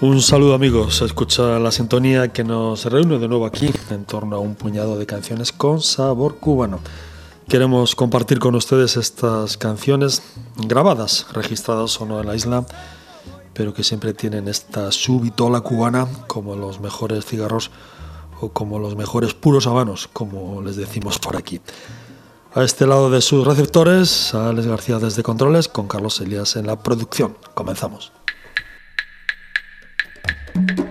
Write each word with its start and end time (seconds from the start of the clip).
Un 0.00 0.22
saludo 0.22 0.54
amigos, 0.54 1.02
escucha 1.02 1.58
la 1.58 1.72
sintonía 1.72 2.28
que 2.28 2.44
nos 2.44 2.84
reúne 2.84 3.18
de 3.18 3.26
nuevo 3.26 3.46
aquí 3.46 3.68
en 3.90 4.04
torno 4.04 4.36
a 4.36 4.38
un 4.38 4.54
puñado 4.54 4.96
de 4.96 5.06
canciones 5.06 5.50
con 5.50 5.80
sabor 5.80 6.36
cubano. 6.36 6.78
Queremos 7.48 7.96
compartir 7.96 8.38
con 8.38 8.54
ustedes 8.54 8.96
estas 8.96 9.56
canciones 9.56 10.22
grabadas, 10.54 11.26
registradas 11.32 12.00
o 12.00 12.06
no 12.06 12.20
en 12.20 12.28
la 12.28 12.36
isla, 12.36 12.64
pero 13.54 13.74
que 13.74 13.82
siempre 13.82 14.14
tienen 14.14 14.46
esta 14.46 14.92
subitola 14.92 15.62
cubana 15.62 16.06
como 16.28 16.54
los 16.54 16.78
mejores 16.78 17.26
cigarros 17.26 17.72
o 18.40 18.50
como 18.50 18.78
los 18.78 18.94
mejores 18.94 19.34
puros 19.34 19.66
habanos, 19.66 20.08
como 20.12 20.62
les 20.62 20.76
decimos 20.76 21.18
por 21.18 21.36
aquí. 21.36 21.60
A 22.54 22.62
este 22.62 22.86
lado 22.86 23.10
de 23.10 23.20
sus 23.20 23.44
receptores, 23.44 24.32
Alex 24.32 24.68
García 24.68 25.00
desde 25.00 25.24
Controles, 25.24 25.66
con 25.66 25.88
Carlos 25.88 26.20
Elías 26.20 26.54
en 26.54 26.68
la 26.68 26.80
producción. 26.80 27.36
Comenzamos. 27.54 28.12
thank 30.58 30.78
you 30.78 30.87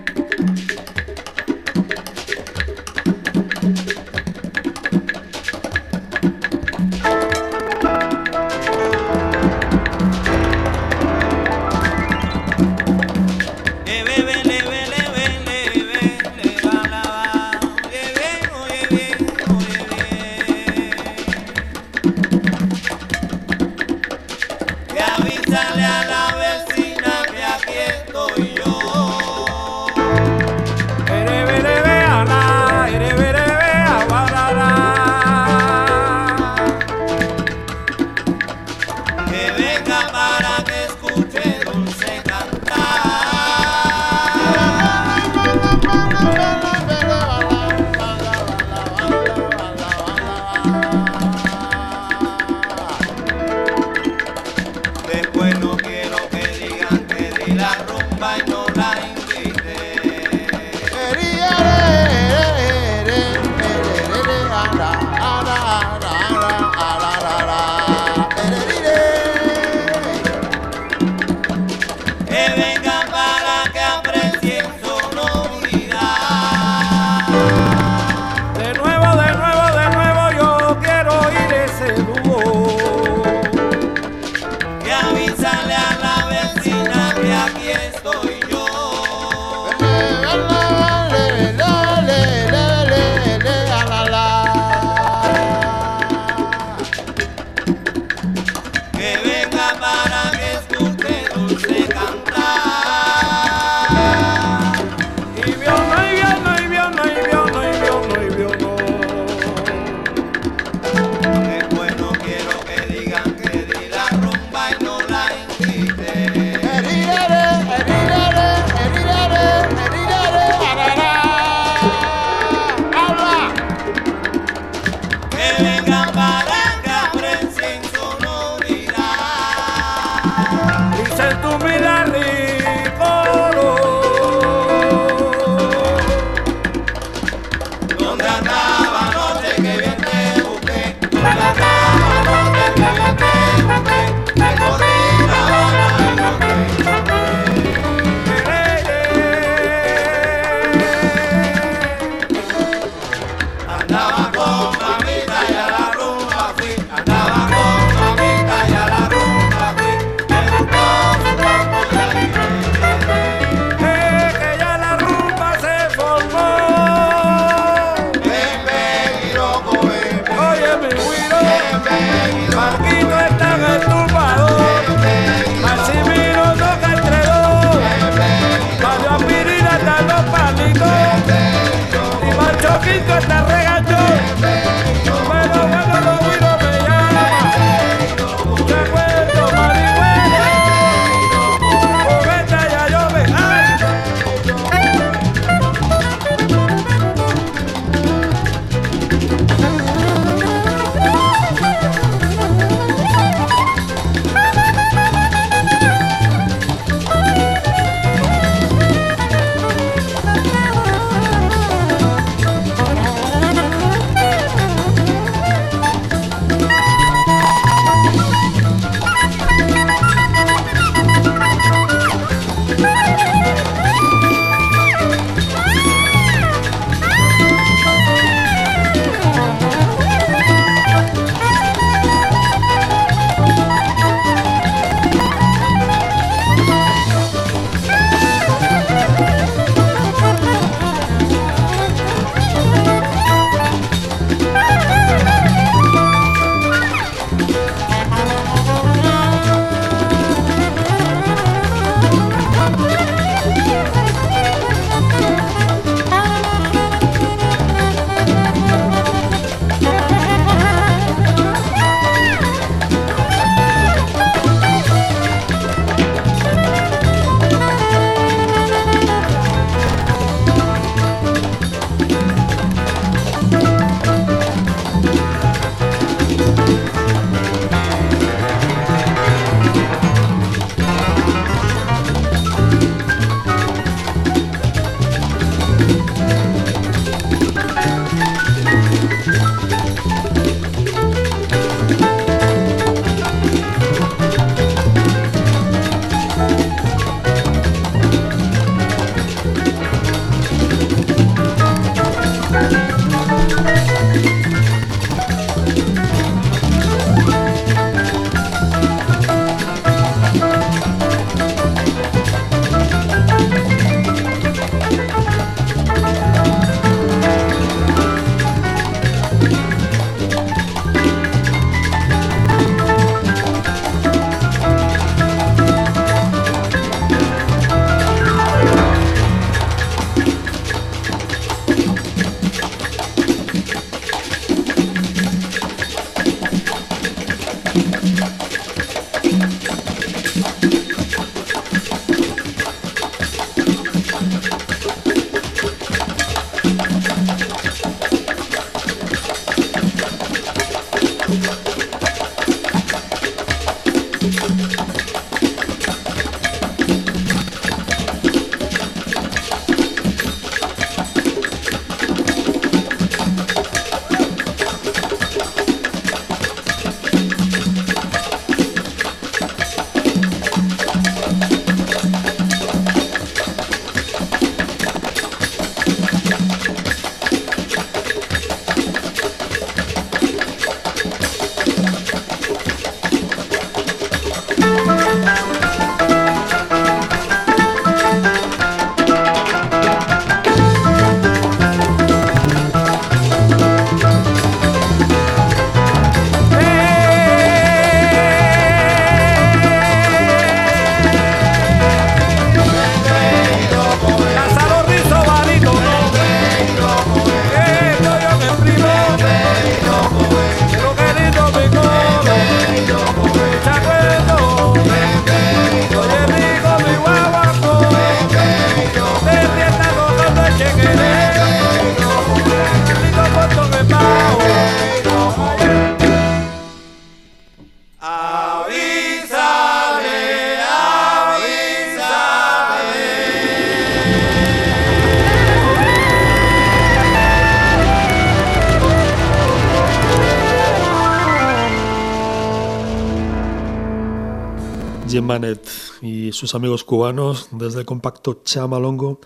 Y 446.02 446.32
sus 446.32 446.54
amigos 446.54 446.84
cubanos 446.84 447.48
desde 447.52 447.80
el 447.80 447.86
compacto 447.86 448.40
Chamalongo, 448.44 449.20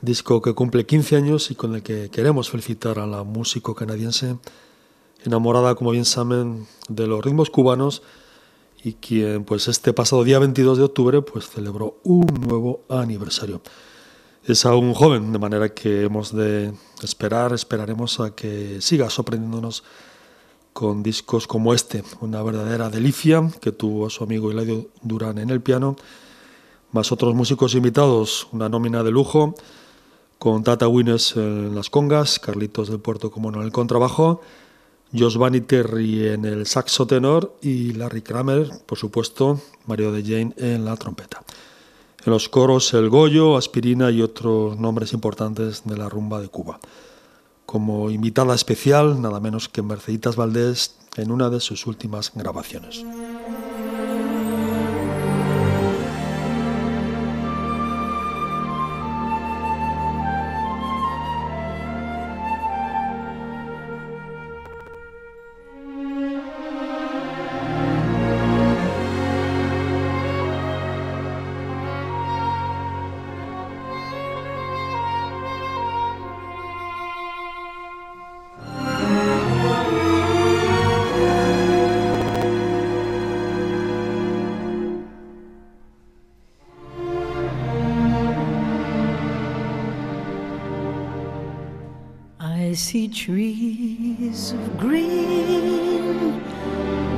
disco 0.00 0.42
que 0.42 0.54
cumple 0.54 0.86
15 0.86 1.16
años 1.16 1.50
y 1.50 1.54
con 1.54 1.74
el 1.74 1.82
que 1.82 2.10
queremos 2.10 2.50
felicitar 2.50 2.98
a 2.98 3.06
la 3.06 3.24
músico 3.24 3.74
canadiense, 3.74 4.36
enamorada, 5.24 5.74
como 5.74 5.90
bien 5.92 6.04
saben, 6.04 6.66
de 6.88 7.06
los 7.06 7.24
ritmos 7.24 7.50
cubanos 7.50 8.02
y 8.82 8.94
quien 8.94 9.44
pues 9.44 9.68
este 9.68 9.92
pasado 9.92 10.24
día 10.24 10.38
22 10.38 10.78
de 10.78 10.84
octubre 10.84 11.22
pues 11.22 11.48
celebró 11.48 11.98
un 12.04 12.26
nuevo 12.26 12.82
aniversario. 12.88 13.60
Es 14.44 14.64
aún 14.64 14.94
joven, 14.94 15.32
de 15.32 15.38
manera 15.38 15.68
que 15.68 16.04
hemos 16.04 16.34
de 16.34 16.72
esperar, 17.02 17.52
esperaremos 17.52 18.18
a 18.20 18.34
que 18.34 18.80
siga 18.80 19.10
sorprendiéndonos 19.10 19.84
con 20.78 21.02
discos 21.02 21.48
como 21.48 21.74
este, 21.74 22.04
una 22.20 22.40
verdadera 22.40 22.88
delicia 22.88 23.50
que 23.60 23.72
tuvo 23.72 24.08
su 24.10 24.22
amigo 24.22 24.52
Eladio 24.52 24.86
Durán 25.02 25.38
en 25.38 25.50
el 25.50 25.60
piano, 25.60 25.96
más 26.92 27.10
otros 27.10 27.34
músicos 27.34 27.74
invitados, 27.74 28.46
una 28.52 28.68
nómina 28.68 29.02
de 29.02 29.10
lujo, 29.10 29.56
con 30.38 30.62
Tata 30.62 30.86
Winners 30.86 31.34
en 31.34 31.74
las 31.74 31.90
congas, 31.90 32.38
Carlitos 32.38 32.90
del 32.90 33.00
Puerto 33.00 33.32
como 33.32 33.48
en 33.48 33.60
el 33.60 33.72
contrabajo, 33.72 34.40
Josh 35.12 35.36
Van 35.36 35.60
Terry 35.66 36.28
en 36.28 36.44
el 36.44 36.64
saxo 36.64 37.08
tenor 37.08 37.56
y 37.60 37.94
Larry 37.94 38.22
Kramer, 38.22 38.70
por 38.86 38.98
supuesto, 38.98 39.60
Mario 39.86 40.12
de 40.12 40.22
Jane 40.22 40.54
en 40.58 40.84
la 40.84 40.94
trompeta. 40.94 41.42
En 42.24 42.32
los 42.32 42.48
coros 42.48 42.94
El 42.94 43.08
Goyo, 43.08 43.56
Aspirina 43.56 44.12
y 44.12 44.22
otros 44.22 44.78
nombres 44.78 45.12
importantes 45.12 45.82
de 45.84 45.96
la 45.96 46.08
rumba 46.08 46.40
de 46.40 46.46
Cuba 46.46 46.78
como 47.68 48.08
invitada 48.08 48.54
especial, 48.54 49.20
nada 49.20 49.40
menos 49.40 49.68
que 49.68 49.82
Merceditas 49.82 50.36
Valdés 50.36 50.94
en 51.16 51.30
una 51.30 51.50
de 51.50 51.60
sus 51.60 51.86
últimas 51.86 52.32
grabaciones. 52.34 53.04
See 92.78 93.08
trees 93.08 94.52
of 94.52 94.78
green, 94.78 96.40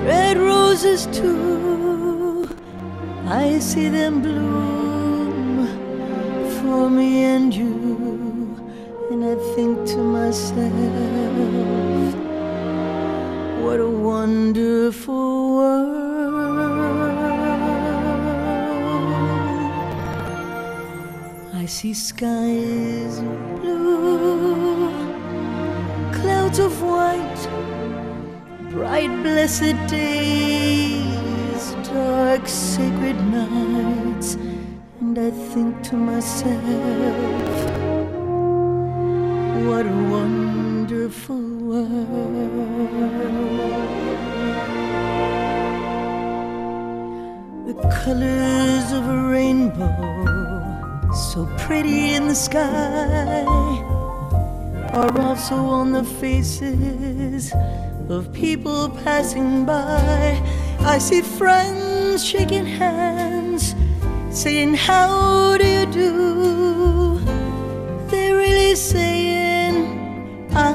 red 0.06 0.38
roses 0.38 1.04
too. 1.12 2.48
I 3.26 3.58
see 3.58 3.90
them 3.90 4.22
bloom 4.22 5.66
for 6.62 6.88
me 6.88 7.24
and 7.24 7.54
you, 7.54 8.56
and 9.10 9.22
I 9.22 9.36
think 9.54 9.86
to 9.88 9.98
myself, 9.98 10.72
what 13.62 13.80
a 13.80 13.90
wonderful 13.90 15.56
world. 15.56 16.00
I 21.52 21.66
see 21.66 21.92
skies 21.92 23.18
of 23.18 23.60
blue 23.60 24.69
clouds 26.50 26.58
of 26.58 26.82
white, 26.82 27.48
bright 28.70 29.22
blessed 29.22 29.76
days, 29.86 31.74
dark 31.88 32.46
sacred 32.48 33.16
nights, 33.30 34.34
and 35.00 35.18
I 35.18 35.30
think 35.30 35.82
to 35.84 35.96
myself, 35.96 36.50
what 39.66 39.86
a 39.86 39.98
wonderful 40.10 41.36
world. 41.36 41.88
The 47.66 47.74
colors 48.04 48.92
of 48.92 49.06
a 49.08 49.28
rainbow, 49.28 49.94
so 51.30 51.46
pretty 51.58 52.14
in 52.14 52.26
the 52.26 52.34
sky 52.34 53.59
are 54.92 55.20
also 55.20 55.54
on 55.54 55.92
the 55.92 56.04
faces 56.04 57.52
of 58.08 58.32
people 58.32 58.88
passing 59.04 59.64
by. 59.64 60.42
I 60.80 60.98
see 60.98 61.22
friends 61.22 62.24
shaking 62.24 62.66
hands, 62.66 63.74
saying, 64.30 64.74
How 64.74 65.56
do 65.58 65.66
you 65.66 65.86
do? 65.86 67.18
They're 68.08 68.36
really 68.36 68.74
saying, 68.74 69.76
I 70.52 70.74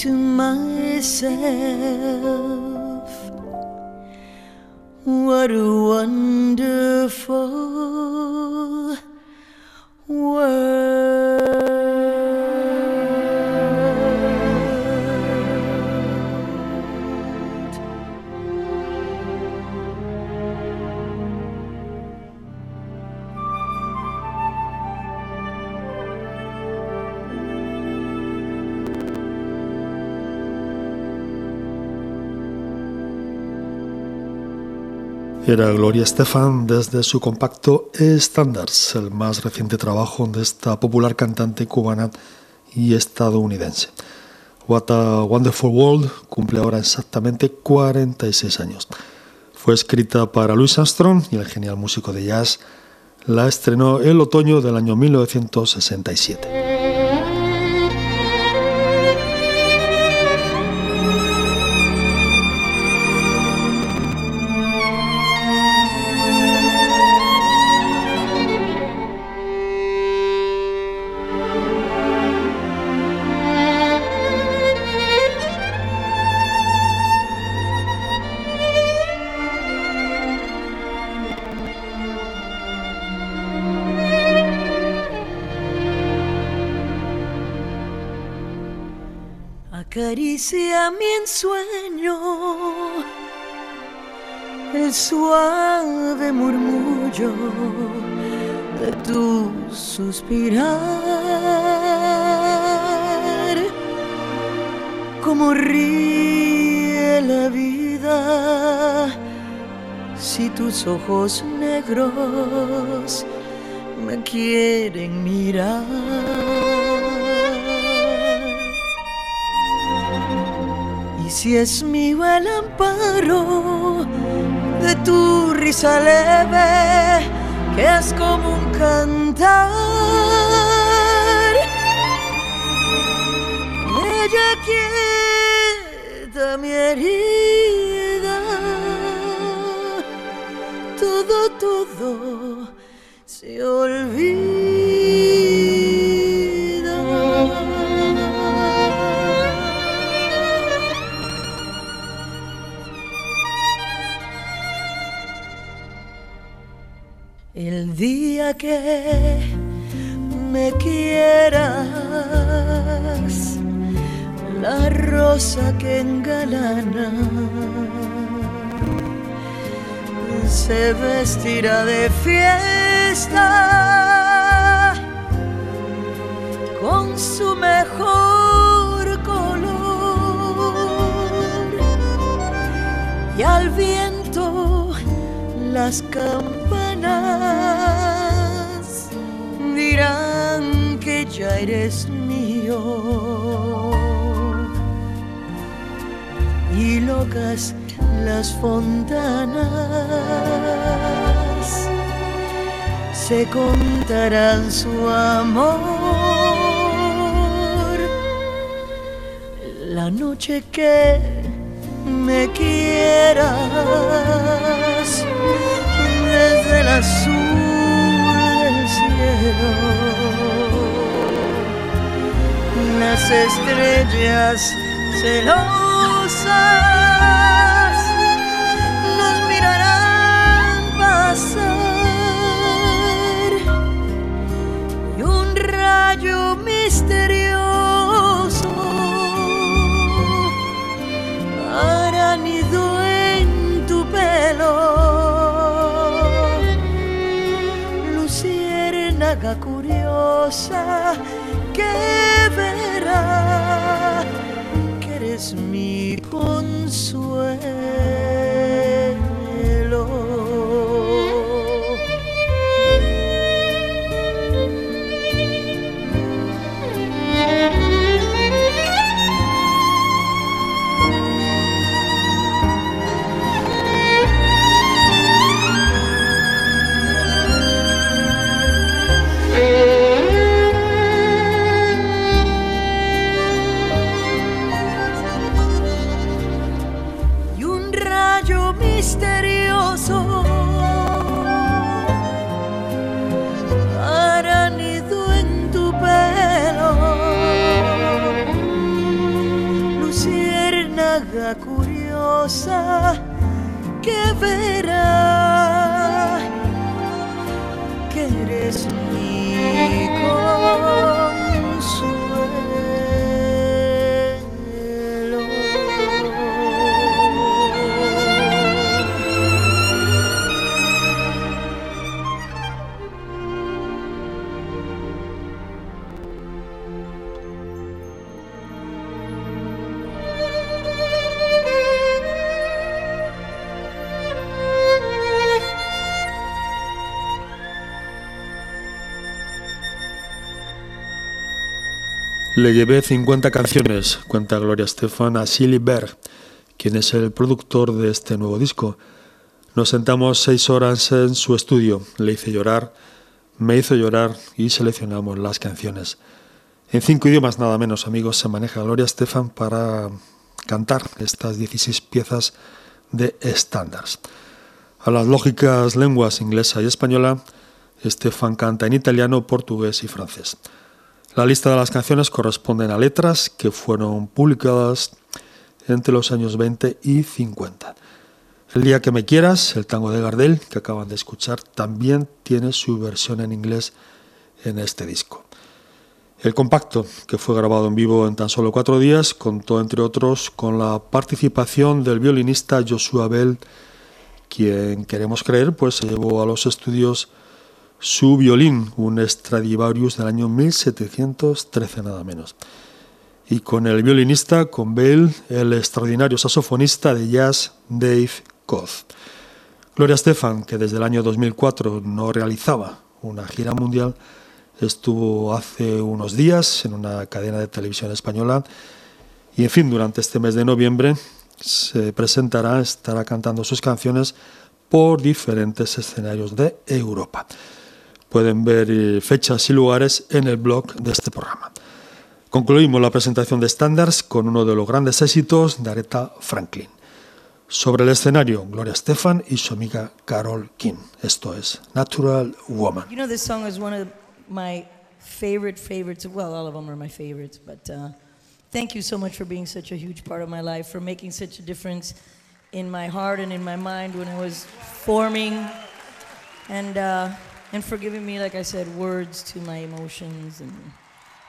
to 0.00 0.10
myself, 0.12 1.12
what 5.04 5.50
a 5.50 5.74
wonderful 5.92 7.36
world. 10.08 11.39
Era 35.50 35.72
Gloria 35.72 36.04
Estefan 36.04 36.68
desde 36.68 37.02
su 37.02 37.18
compacto 37.18 37.90
Standards, 37.98 38.94
el 38.94 39.10
más 39.10 39.42
reciente 39.42 39.76
trabajo 39.76 40.24
de 40.28 40.42
esta 40.42 40.78
popular 40.78 41.16
cantante 41.16 41.66
cubana 41.66 42.08
y 42.72 42.94
estadounidense. 42.94 43.88
What 44.68 44.84
a 44.90 45.24
Wonderful 45.24 45.72
World 45.72 46.08
cumple 46.28 46.60
ahora 46.60 46.78
exactamente 46.78 47.50
46 47.50 48.60
años. 48.60 48.86
Fue 49.52 49.74
escrita 49.74 50.30
para 50.30 50.54
Louis 50.54 50.78
Armstrong 50.78 51.24
y 51.32 51.36
el 51.36 51.46
genial 51.46 51.76
músico 51.76 52.12
de 52.12 52.26
jazz 52.26 52.60
la 53.26 53.48
estrenó 53.48 53.98
el 53.98 54.20
otoño 54.20 54.60
del 54.60 54.76
año 54.76 54.94
1967. 54.94 56.69
Suave 95.10 96.30
murmullo 96.30 97.32
de 98.80 98.90
tu 99.06 99.50
suspirar, 99.72 100.68
como 105.24 105.52
ríe 105.52 107.20
la 107.22 107.48
vida 107.48 109.08
si 110.16 110.48
tus 110.50 110.86
ojos 110.86 111.44
negros 111.58 113.26
me 114.06 114.22
quieren 114.22 115.24
mirar. 115.24 116.40
si 121.30 121.56
es 121.56 121.82
mío 121.84 122.24
el 122.24 122.46
amparo 122.48 123.69
tu 124.96 125.52
risa 125.54 126.00
leve, 126.00 127.26
que 127.74 127.84
es 127.98 128.12
como 128.14 128.54
un 128.54 128.70
cantar. 128.72 129.70
Ella 134.22 134.48
quieta 134.66 136.56
mi 136.58 136.70
herida, 136.70 138.38
todo, 140.98 141.50
todo 141.58 142.49
rosa 165.30 165.66
que 165.78 166.00
engalana 166.00 167.08
se 170.48 170.92
vestirá 170.94 171.84
de 171.84 172.10
fiesta 172.24 173.46
con 176.80 177.16
su 177.16 177.54
mejor 177.54 179.22
color 179.22 180.74
y 183.38 183.42
al 183.42 183.70
viento 183.70 184.90
las 185.76 186.02
campanas 186.02 187.10
dirán 189.76 190.98
que 190.98 191.24
ya 191.26 191.56
eres 191.56 192.08
mío. 192.08 193.69
Y 196.80 196.98
locas 197.00 197.74
las 198.24 198.54
fontanas 198.54 199.68
se 203.12 203.44
contarán 203.50 204.72
su 204.72 204.88
amor. 205.10 205.78
La 209.88 210.10
noche 210.10 210.62
que 210.72 211.20
me 212.06 212.50
quieras 212.52 213.58
desde 216.24 216.80
el 216.80 216.88
azul 216.88 218.24
del 218.62 218.88
cielo. 218.96 219.72
Las 223.00 223.22
estrellas 223.30 224.60
celosas 226.30 227.96
nos 229.18 229.36
mirarán 229.48 230.82
pasar 230.98 231.62
y 235.18 235.22
un 235.22 235.56
rayo 235.56 236.56
misterioso 236.56 237.50
hará 241.74 242.36
nido 242.36 243.02
en 243.02 243.86
tu 243.86 244.04
pelo. 244.06 245.00
curiosa 249.58 251.14
que 251.72 252.50
verá 252.54 252.60
que 253.00 253.18
eres 253.26 253.39
mi 256.30 256.38
consuelo. 256.38 257.60
Le 342.60 342.74
llevé 342.74 343.00
50 343.00 343.50
canciones, 343.50 344.18
cuenta 344.28 344.58
Gloria 344.58 344.84
Estefan, 344.84 345.38
a 345.38 345.46
Silly 345.46 345.78
Berg, 345.78 346.18
quien 346.76 346.94
es 346.94 347.14
el 347.14 347.32
productor 347.32 347.90
de 347.94 348.10
este 348.10 348.36
nuevo 348.36 348.58
disco. 348.58 348.98
Nos 349.74 349.88
sentamos 349.88 350.42
seis 350.42 350.68
horas 350.68 351.10
en 351.10 351.34
su 351.34 351.54
estudio, 351.54 352.02
le 352.18 352.32
hice 352.32 352.52
llorar, 352.52 352.92
me 353.56 353.78
hizo 353.78 353.94
llorar 353.94 354.36
y 354.58 354.68
seleccionamos 354.68 355.38
las 355.38 355.58
canciones. 355.58 356.18
En 356.92 357.00
cinco 357.00 357.28
idiomas 357.28 357.58
nada 357.58 357.78
menos, 357.78 358.06
amigos, 358.06 358.36
se 358.36 358.48
maneja 358.48 358.82
Gloria 358.82 359.06
Estefan 359.06 359.48
para 359.48 360.10
cantar 360.66 361.00
estas 361.18 361.56
16 361.56 362.02
piezas 362.02 362.52
de 363.10 363.38
estándares. 363.40 364.18
A 364.98 365.10
las 365.10 365.26
lógicas 365.26 365.96
lenguas 365.96 366.42
inglesa 366.42 366.82
y 366.82 366.86
española, 366.86 367.42
Estefan 368.04 368.54
canta 368.54 368.86
en 368.86 368.92
italiano, 368.92 369.46
portugués 369.46 370.04
y 370.04 370.08
francés. 370.08 370.58
La 371.36 371.46
lista 371.46 371.70
de 371.70 371.76
las 371.76 371.92
canciones 371.92 372.28
corresponden 372.28 372.90
a 372.90 372.98
letras 372.98 373.50
que 373.50 373.70
fueron 373.70 374.26
publicadas 374.26 375.12
entre 375.86 376.12
los 376.12 376.32
años 376.32 376.56
20 376.56 376.98
y 377.04 377.22
50. 377.22 377.94
El 378.74 378.82
día 378.82 379.00
que 379.00 379.12
me 379.12 379.24
quieras, 379.24 379.76
el 379.76 379.86
tango 379.86 380.10
de 380.10 380.20
Gardel, 380.20 380.58
que 380.58 380.80
acaban 380.80 381.06
de 381.06 381.14
escuchar, 381.14 381.62
también 381.62 382.28
tiene 382.42 382.72
su 382.72 382.98
versión 382.98 383.40
en 383.40 383.52
inglés 383.52 383.92
en 384.64 384.80
este 384.80 385.06
disco. 385.06 385.44
El 386.40 386.52
compacto, 386.52 387.06
que 387.28 387.38
fue 387.38 387.54
grabado 387.54 387.86
en 387.86 387.94
vivo 387.94 388.26
en 388.26 388.34
tan 388.34 388.48
solo 388.48 388.72
cuatro 388.72 388.98
días, 388.98 389.32
contó 389.32 389.78
entre 389.78 390.02
otros 390.02 390.50
con 390.50 390.80
la 390.80 390.98
participación 390.98 392.02
del 392.02 392.18
violinista 392.18 392.82
Joshua 392.86 393.28
Bell, 393.28 393.56
quien 394.48 395.04
queremos 395.04 395.44
creer, 395.44 395.76
pues 395.76 395.94
se 395.94 396.08
llevó 396.08 396.42
a 396.42 396.46
los 396.46 396.66
estudios 396.66 397.28
su 398.00 398.38
violín, 398.38 398.92
un 398.96 399.20
Stradivarius 399.28 400.16
del 400.16 400.26
año 400.26 400.48
1713 400.48 402.02
nada 402.02 402.24
menos. 402.24 402.56
Y 403.48 403.60
con 403.60 403.86
el 403.86 404.02
violinista, 404.02 404.66
con 404.66 404.94
Bell, 404.94 405.34
el 405.50 405.74
extraordinario 405.74 406.38
saxofonista 406.38 407.14
de 407.14 407.28
jazz 407.28 407.74
Dave 407.88 408.30
Koz. 408.64 409.04
Gloria 409.94 410.16
Stefan, 410.16 410.64
que 410.64 410.78
desde 410.78 410.96
el 410.96 411.02
año 411.02 411.22
2004 411.22 412.00
no 412.02 412.32
realizaba 412.32 413.00
una 413.20 413.46
gira 413.46 413.74
mundial, 413.74 414.14
estuvo 414.80 415.52
hace 415.52 416.00
unos 416.00 416.34
días 416.34 416.86
en 416.86 416.94
una 416.94 417.26
cadena 417.26 417.58
de 417.58 417.68
televisión 417.68 418.10
española 418.12 418.64
y 419.56 419.64
en 419.64 419.70
fin, 419.70 419.90
durante 419.90 420.22
este 420.22 420.38
mes 420.38 420.54
de 420.54 420.64
noviembre 420.64 421.16
se 421.60 422.14
presentará, 422.14 422.80
estará 422.80 423.26
cantando 423.26 423.62
sus 423.62 423.82
canciones 423.82 424.34
por 424.88 425.20
diferentes 425.20 425.98
escenarios 425.98 426.56
de 426.56 426.78
Europa. 426.86 427.46
Pueden 428.30 428.64
ver 428.64 428.88
eh, 428.90 429.20
fechas 429.20 429.68
y 429.70 429.72
lugares 429.72 430.24
en 430.30 430.46
el 430.46 430.56
blog 430.56 430.94
de 430.94 431.12
este 431.12 431.30
programa. 431.30 431.72
Concluimos 432.48 433.00
la 433.00 433.10
presentación 433.10 433.60
de 433.60 433.68
Standards 433.68 434.22
con 434.22 434.48
uno 434.48 434.64
de 434.64 434.74
los 434.74 434.86
grandes 434.86 435.20
éxitos 435.20 435.82
de 435.82 435.90
Aretha 435.90 436.32
Franklin. 436.40 436.88
Sobre 437.66 438.04
el 438.04 438.10
escenario, 438.10 438.64
Gloria 438.66 438.94
Stefan 438.94 439.44
y 439.48 439.56
su 439.56 439.74
amiga 439.74 440.12
Carol 440.24 440.70
King. 440.76 440.96
Esto 441.22 441.54
es 441.54 441.80
Natural 441.94 442.56
Woman. 442.68 443.04
You 443.10 443.16
know, 443.16 443.28
this 443.28 443.42
song 443.42 443.66
is 443.66 443.78
one 443.78 443.94
of 443.94 444.08
my 444.48 444.84
favorite 445.18 445.78
favorites. 445.78 446.26
Well, 446.26 446.54
all 446.54 446.66
of 446.66 446.74
them 446.74 446.88
are 446.88 446.96
my 446.96 447.10
but 447.66 447.90
uh, 447.90 448.10
thank 448.72 448.94
you 448.94 449.02
so 449.02 449.18
much 449.18 449.36
for 449.36 449.44
being 449.44 449.66
such 449.66 449.92
a 449.92 449.96
huge 449.96 450.24
part 450.24 450.42
of 450.42 450.48
my 450.48 450.60
life, 450.60 450.88
for 450.88 451.00
making 451.00 451.32
such 451.32 451.58
a 451.58 451.62
difference 451.62 452.14
in 452.72 452.90
my 452.90 453.08
heart 453.08 453.40
and 453.40 453.52
in 453.52 453.62
my 453.62 453.76
mind 453.76 454.14
when 454.14 454.28
I 454.28 454.38
was 454.38 454.66
forming. 455.04 455.66
And 456.68 456.96
uh, 456.96 457.30
and 457.72 457.84
for 457.84 457.96
giving 457.96 458.26
me, 458.26 458.40
like 458.40 458.54
I 458.54 458.62
said, 458.62 458.88
words 458.96 459.42
to 459.52 459.60
my 459.60 459.76
emotions 459.78 460.60
and 460.60 460.72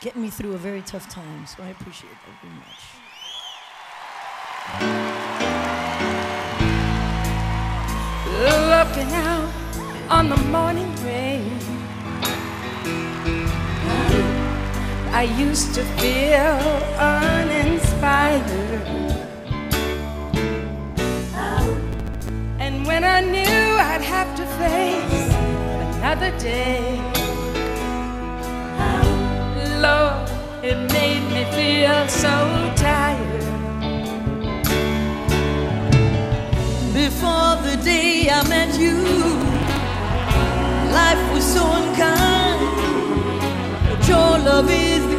getting 0.01 0.21
me 0.21 0.29
through 0.29 0.53
a 0.53 0.57
very 0.57 0.81
tough 0.81 1.09
time. 1.09 1.45
So 1.47 1.63
I 1.63 1.69
appreciate 1.69 2.13
that 2.25 2.41
very 2.41 2.53
much. 2.55 2.81
Looking 8.71 9.13
out 9.13 9.51
on 10.09 10.29
the 10.29 10.37
morning 10.37 10.93
rain, 11.05 11.59
I 15.13 15.23
used 15.37 15.73
to 15.75 15.83
feel 15.83 16.57
uninspired. 16.99 18.41
And 22.59 22.85
when 22.85 23.03
I 23.03 23.21
knew 23.21 23.77
I'd 23.77 24.01
have 24.01 24.35
to 24.37 24.45
face 24.57 25.30
another 26.11 26.37
day. 26.39 26.97
Lord, 29.79 30.29
it 30.61 30.77
made 30.91 31.23
me 31.33 31.43
feel 31.55 32.05
so 32.09 32.35
tired. 32.75 33.43
Before 36.93 37.55
the 37.67 37.79
day 37.83 38.29
I 38.29 38.45
met 38.49 38.77
you, 38.77 38.97
life 40.99 41.23
was 41.33 41.45
so 41.45 41.63
unkind. 41.79 42.59
But 43.87 44.07
your 44.09 44.31
love 44.49 44.69
is 44.69 45.10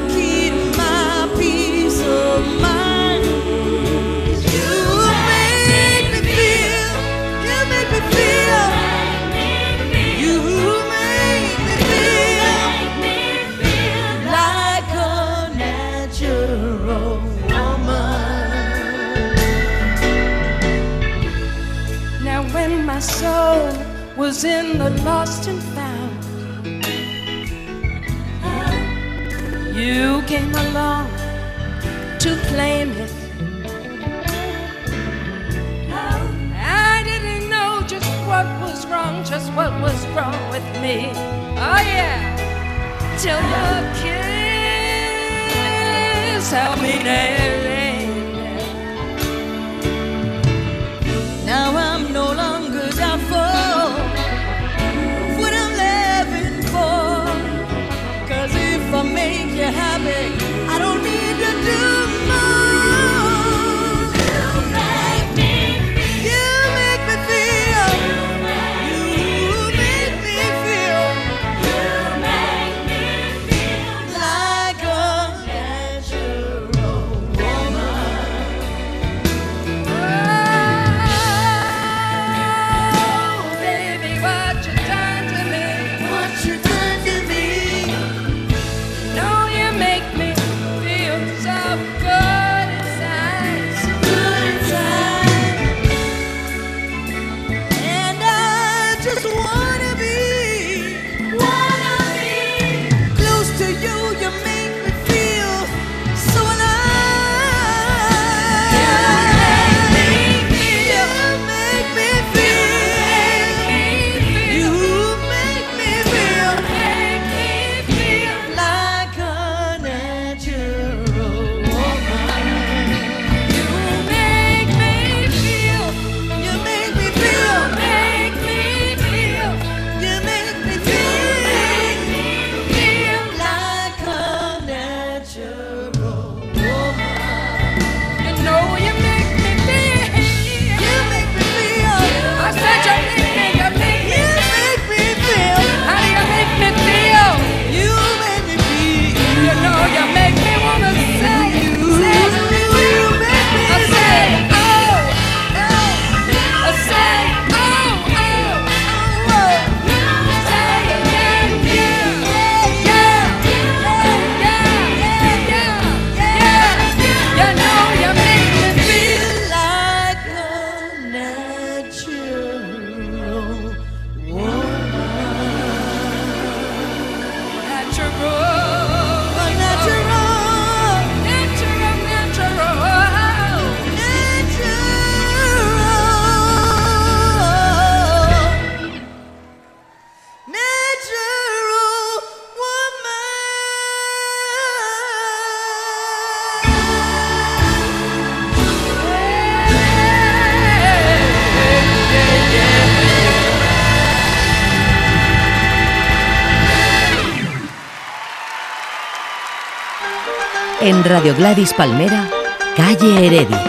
Radio 211.12 211.34
Gladys 211.34 211.74
Palmera, 211.74 212.26
Calle 212.74 213.26
Heredia. 213.26 213.62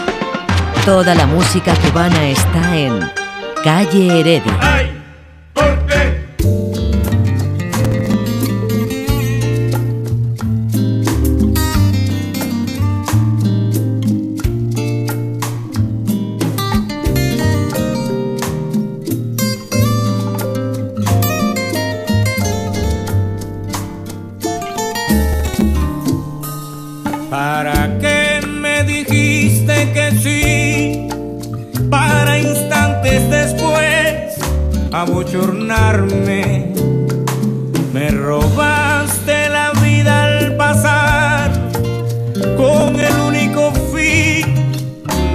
Toda 0.86 1.14
la 1.14 1.26
música 1.26 1.74
cubana 1.74 2.30
está 2.30 2.74
en 2.74 2.98
Calle 3.62 4.20
Heredia. 4.20 4.93
Me 37.92 38.08
robaste 38.10 39.50
la 39.50 39.72
vida 39.82 40.24
al 40.24 40.56
pasar 40.56 41.52
con 42.56 42.98
el 42.98 43.14
único 43.20 43.70
fin 43.94 44.54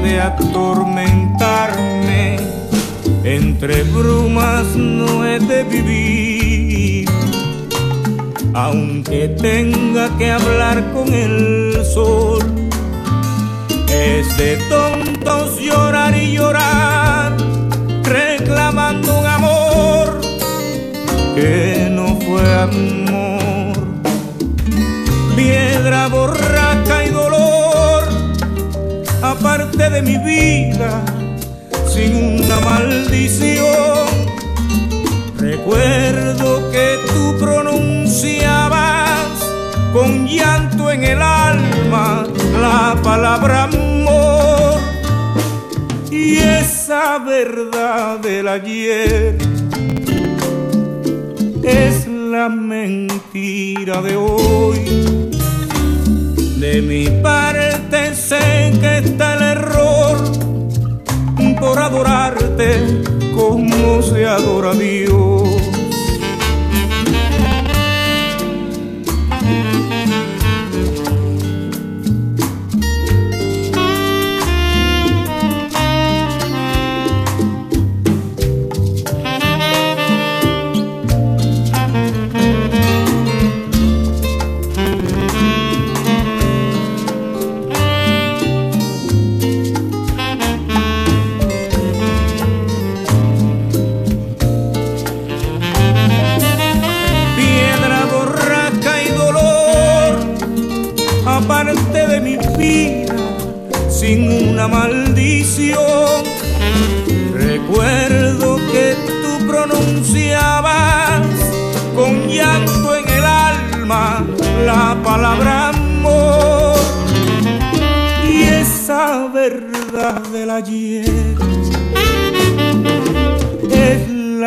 de 0.03 0.21
atormentarme. 0.21 2.39
Entre 3.23 3.83
brumas 3.83 4.75
no 4.75 5.23
he 5.25 5.39
de 5.39 5.63
vivir, 5.63 7.07
aunque 8.53 9.29
tenga 9.39 10.09
que 10.17 10.31
hablar 10.31 10.91
con 10.93 11.13
el 11.13 11.85
sol. 11.85 12.39
Es 13.87 14.37
de 14.37 14.57
tontos 14.67 15.57
llorar 15.59 16.17
y 16.17 16.33
llorar, 16.33 17.37
reclamando 18.03 19.08
que 21.39 21.87
no 21.89 22.19
fue 22.19 22.43
amor. 22.55 23.73
Piedra 25.35 26.07
borraca 26.07 27.05
y 27.05 27.09
dolor, 27.09 28.03
aparte 29.21 29.89
de 29.89 30.01
mi 30.01 30.17
vida, 30.17 31.03
sin 31.87 32.15
una 32.15 32.59
maldición. 32.59 34.09
Recuerdo 35.37 36.69
que 36.71 36.97
tú 37.07 37.37
pronunciabas 37.39 39.29
con 39.93 40.27
llanto 40.27 40.91
en 40.91 41.03
el 41.03 41.21
alma 41.21 42.27
la 42.59 42.97
palabra 43.01 43.63
amor 43.63 44.79
y 46.11 46.37
esa 46.37 47.19
verdad 47.19 48.19
del 48.19 48.47
ayer 48.49 49.48
es 51.69 52.07
la 52.07 52.49
mentira 52.49 54.01
de 54.01 54.15
hoy. 54.15 54.79
De 56.57 56.81
mi 56.81 57.07
parte 57.21 58.15
sé 58.15 58.73
que 58.79 58.97
está 58.99 59.35
el 59.35 59.57
error 59.57 60.17
por 61.59 61.79
adorarte 61.79 63.01
como 63.35 64.01
se 64.01 64.25
adora 64.25 64.71
a 64.71 64.73
Dios. 64.73 65.28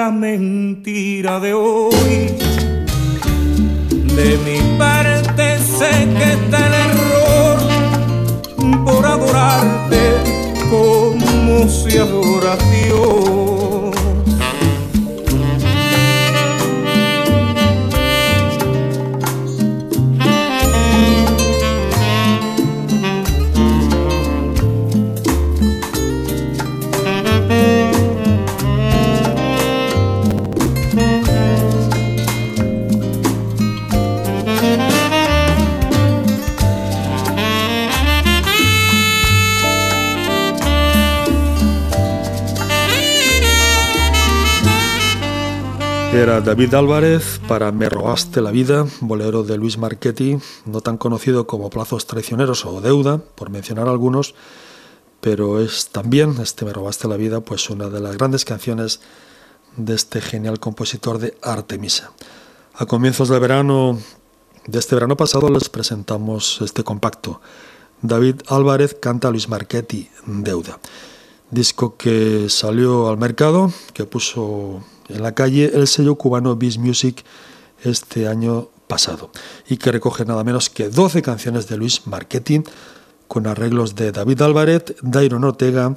La 0.04 0.10
mentira 0.10 1.38
de 1.38 1.54
hoy. 1.54 2.36
De 4.16 4.30
mi 4.44 4.58
parte 4.76 5.58
sé 5.78 5.92
que 6.18 6.28
está 6.38 6.58
el 6.68 6.74
error 6.88 7.58
por 8.84 9.06
adorarte 9.06 10.02
como 10.68 11.68
se 11.68 12.00
adora 12.00 12.56
Dios. 12.72 13.41
Era 46.22 46.40
David 46.40 46.72
Álvarez 46.74 47.40
para 47.48 47.72
Me 47.72 47.88
robaste 47.88 48.40
la 48.40 48.52
vida, 48.52 48.86
bolero 49.00 49.42
de 49.42 49.56
Luis 49.56 49.76
Marchetti, 49.76 50.38
no 50.66 50.80
tan 50.80 50.96
conocido 50.96 51.48
como 51.48 51.68
Plazos 51.68 52.06
traicioneros 52.06 52.64
o 52.64 52.80
Deuda, 52.80 53.18
por 53.18 53.50
mencionar 53.50 53.88
algunos, 53.88 54.36
pero 55.20 55.60
es 55.60 55.88
también, 55.88 56.36
este 56.40 56.64
Me 56.64 56.72
robaste 56.72 57.08
la 57.08 57.16
vida, 57.16 57.40
pues 57.40 57.68
una 57.70 57.88
de 57.88 57.98
las 57.98 58.16
grandes 58.16 58.44
canciones 58.44 59.00
de 59.76 59.96
este 59.96 60.20
genial 60.20 60.60
compositor 60.60 61.18
de 61.18 61.36
Artemisa. 61.42 62.12
A 62.74 62.86
comienzos 62.86 63.28
del 63.28 63.40
verano, 63.40 63.98
de 64.68 64.78
este 64.78 64.94
verano 64.94 65.16
pasado, 65.16 65.50
les 65.50 65.68
presentamos 65.70 66.60
este 66.60 66.84
compacto. 66.84 67.40
David 68.00 68.42
Álvarez 68.46 68.94
canta 68.94 69.28
Luis 69.28 69.48
Marchetti, 69.48 70.08
Deuda. 70.26 70.78
Disco 71.50 71.96
que 71.96 72.46
salió 72.48 73.08
al 73.08 73.18
mercado, 73.18 73.72
que 73.92 74.04
puso 74.04 74.84
en 75.12 75.22
la 75.22 75.32
calle 75.32 75.70
el 75.74 75.86
sello 75.86 76.16
cubano 76.16 76.56
Beast 76.56 76.78
Music 76.78 77.24
este 77.84 78.28
año 78.28 78.68
pasado 78.86 79.30
y 79.68 79.76
que 79.76 79.92
recoge 79.92 80.24
nada 80.24 80.44
menos 80.44 80.70
que 80.70 80.88
12 80.88 81.22
canciones 81.22 81.68
de 81.68 81.76
Luis 81.76 82.06
Marketing 82.06 82.62
con 83.28 83.46
arreglos 83.46 83.94
de 83.94 84.12
David 84.12 84.42
Álvarez, 84.42 84.94
Dairon 85.02 85.44
Ortega 85.44 85.96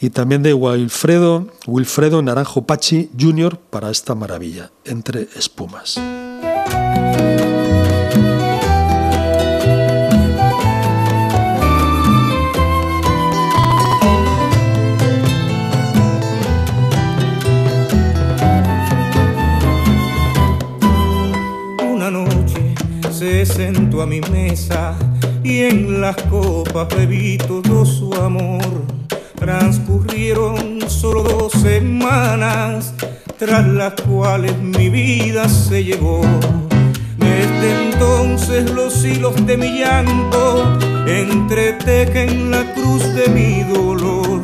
y 0.00 0.10
también 0.10 0.42
de 0.42 0.52
Wilfredo, 0.52 1.46
Wilfredo 1.66 2.20
Naranjo 2.22 2.66
Pachi 2.66 3.10
Jr. 3.18 3.58
para 3.70 3.90
esta 3.90 4.14
maravilla, 4.14 4.72
Entre 4.84 5.28
Espumas. 5.36 6.00
Sentó 23.56 24.02
a 24.02 24.06
mi 24.06 24.20
mesa 24.20 24.94
y 25.42 25.62
en 25.62 26.02
las 26.02 26.16
copas 26.24 26.88
bebí 26.94 27.38
todo 27.38 27.86
su 27.86 28.12
amor. 28.12 28.60
Transcurrieron 29.36 30.82
solo 30.88 31.22
dos 31.22 31.52
semanas, 31.52 32.92
tras 33.38 33.66
las 33.66 33.94
cuales 33.94 34.58
mi 34.58 34.90
vida 34.90 35.48
se 35.48 35.84
llevó. 35.84 36.20
Desde 37.16 37.86
entonces 37.86 38.70
los 38.72 39.02
hilos 39.02 39.34
de 39.46 39.56
mi 39.56 39.78
llanto 39.78 40.78
entretejen 41.06 42.50
la 42.50 42.74
cruz 42.74 43.02
de 43.14 43.28
mi 43.28 43.62
dolor. 43.62 44.42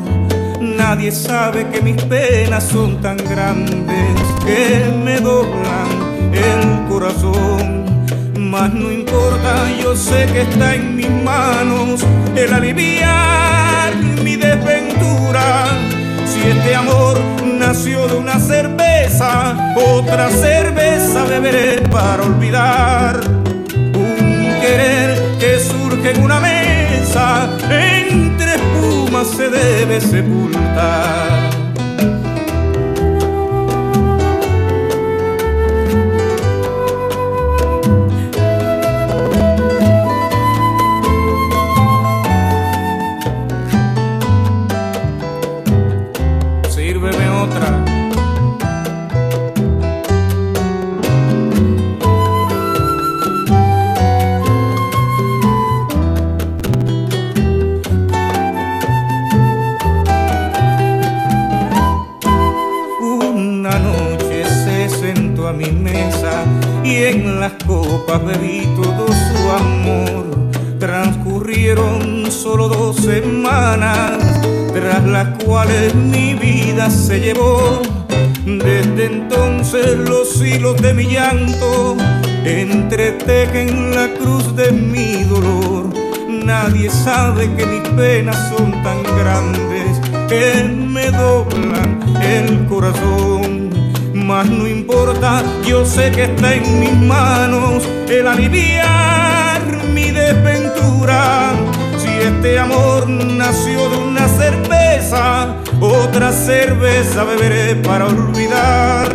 Nadie 0.58 1.12
sabe 1.12 1.68
que 1.68 1.82
mis 1.82 2.02
penas 2.04 2.64
son 2.64 2.98
tan 3.02 3.18
grandes 3.18 4.16
que 4.46 4.90
me 5.04 5.20
doblan 5.20 6.32
el 6.32 6.88
corazón. 6.88 7.81
Mas 8.52 8.70
no 8.74 8.92
importa, 8.92 9.54
yo 9.82 9.96
sé 9.96 10.26
que 10.26 10.42
está 10.42 10.74
en 10.74 10.94
mis 10.94 11.08
manos 11.08 12.04
el 12.36 12.52
aliviar 12.52 13.96
mi 14.22 14.36
desventura. 14.36 15.68
Si 16.26 16.50
este 16.50 16.74
amor 16.74 17.18
nació 17.44 18.06
de 18.08 18.16
una 18.16 18.38
cerveza, 18.38 19.56
otra 19.74 20.28
cerveza 20.28 21.24
beberé 21.24 21.80
para 21.88 22.24
olvidar 22.24 23.20
un 23.74 24.54
querer 24.60 25.38
que 25.40 25.58
surge 25.58 26.10
en 26.10 26.22
una 26.22 26.38
mesa 26.38 27.48
entre 27.70 28.56
espumas 28.56 29.28
se 29.28 29.48
debe 29.48 29.98
sepultar. 29.98 31.61
Bebí 68.18 68.66
todo 68.76 69.06
su 69.06 69.50
amor. 69.50 70.48
Transcurrieron 70.78 72.30
solo 72.30 72.68
dos 72.68 72.96
semanas, 72.96 74.18
tras 74.72 75.04
las 75.04 75.42
cuales 75.44 75.94
mi 75.94 76.34
vida 76.34 76.90
se 76.90 77.20
llevó. 77.20 77.82
Desde 78.44 79.04
entonces 79.06 79.96
los 79.98 80.42
hilos 80.42 80.76
de 80.82 80.94
mi 80.94 81.04
llanto 81.04 81.96
entretejen 82.44 83.94
la 83.94 84.08
cruz 84.14 84.54
de 84.56 84.72
mi 84.72 85.22
dolor. 85.24 85.90
Nadie 86.28 86.90
sabe 86.90 87.48
que 87.54 87.64
mis 87.66 87.88
penas 87.90 88.36
son 88.56 88.72
tan 88.82 89.02
grandes 89.16 90.00
que 90.28 90.64
me 90.64 91.10
doblan 91.10 92.00
el 92.20 92.66
corazón 92.66 93.41
mas 94.32 94.48
no 94.48 94.66
importa, 94.66 95.42
yo 95.62 95.84
sé 95.84 96.10
que 96.10 96.22
está 96.22 96.54
en 96.54 96.80
mis 96.80 96.96
manos 96.96 97.86
el 98.08 98.26
aliviar 98.26 99.60
mi 99.92 100.10
desventura. 100.10 101.50
Si 101.98 102.08
este 102.08 102.58
amor 102.58 103.06
nació 103.10 103.90
de 103.90 103.98
una 103.98 104.26
cerveza, 104.28 105.54
otra 105.80 106.32
cerveza 106.32 107.24
beberé 107.24 107.74
para 107.76 108.06
olvidar. 108.06 109.14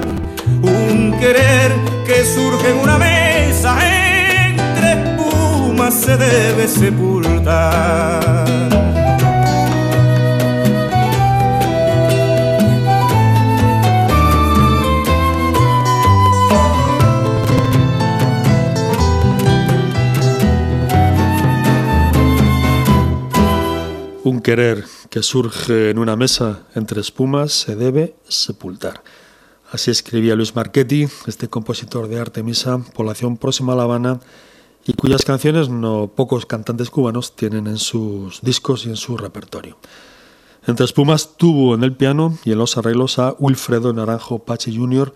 Un 0.61 1.17
querer 1.19 1.71
que 2.05 2.23
surge 2.23 2.69
en 2.69 2.77
una 2.77 2.99
mesa 2.99 3.75
entre 4.49 4.87
espumas 5.01 5.95
se 5.95 6.15
debe 6.15 6.67
sepultar. 6.67 8.36
Un 24.27 24.41
querer 24.41 24.83
que 25.09 25.23
surge 25.23 25.89
en 25.89 25.99
una 25.99 26.17
mesa 26.17 26.67
entre 26.75 26.99
espumas 26.99 27.53
se 27.53 27.77
debe 27.77 28.17
sepultar. 28.27 29.01
Así 29.71 29.89
escribía 29.89 30.35
Luis 30.35 30.53
Marchetti, 30.53 31.07
este 31.27 31.47
compositor 31.47 32.09
de 32.09 32.19
Artemisa, 32.19 32.77
población 32.93 33.37
próxima 33.37 33.71
a 33.71 33.77
La 33.77 33.83
Habana, 33.83 34.19
y 34.85 34.95
cuyas 34.95 35.23
canciones 35.23 35.69
no 35.69 36.11
pocos 36.13 36.45
cantantes 36.45 36.89
cubanos 36.89 37.37
tienen 37.37 37.67
en 37.67 37.77
sus 37.77 38.41
discos 38.41 38.85
y 38.85 38.89
en 38.89 38.97
su 38.97 39.15
repertorio. 39.15 39.77
Entre 40.65 40.83
espumas 40.83 41.37
tuvo 41.37 41.73
en 41.73 41.85
el 41.85 41.95
piano 41.95 42.37
y 42.43 42.51
en 42.51 42.57
los 42.57 42.75
arreglos 42.75 43.19
a 43.19 43.33
Wilfredo 43.39 43.93
Naranjo 43.93 44.39
Pache 44.39 44.75
Jr., 44.75 45.13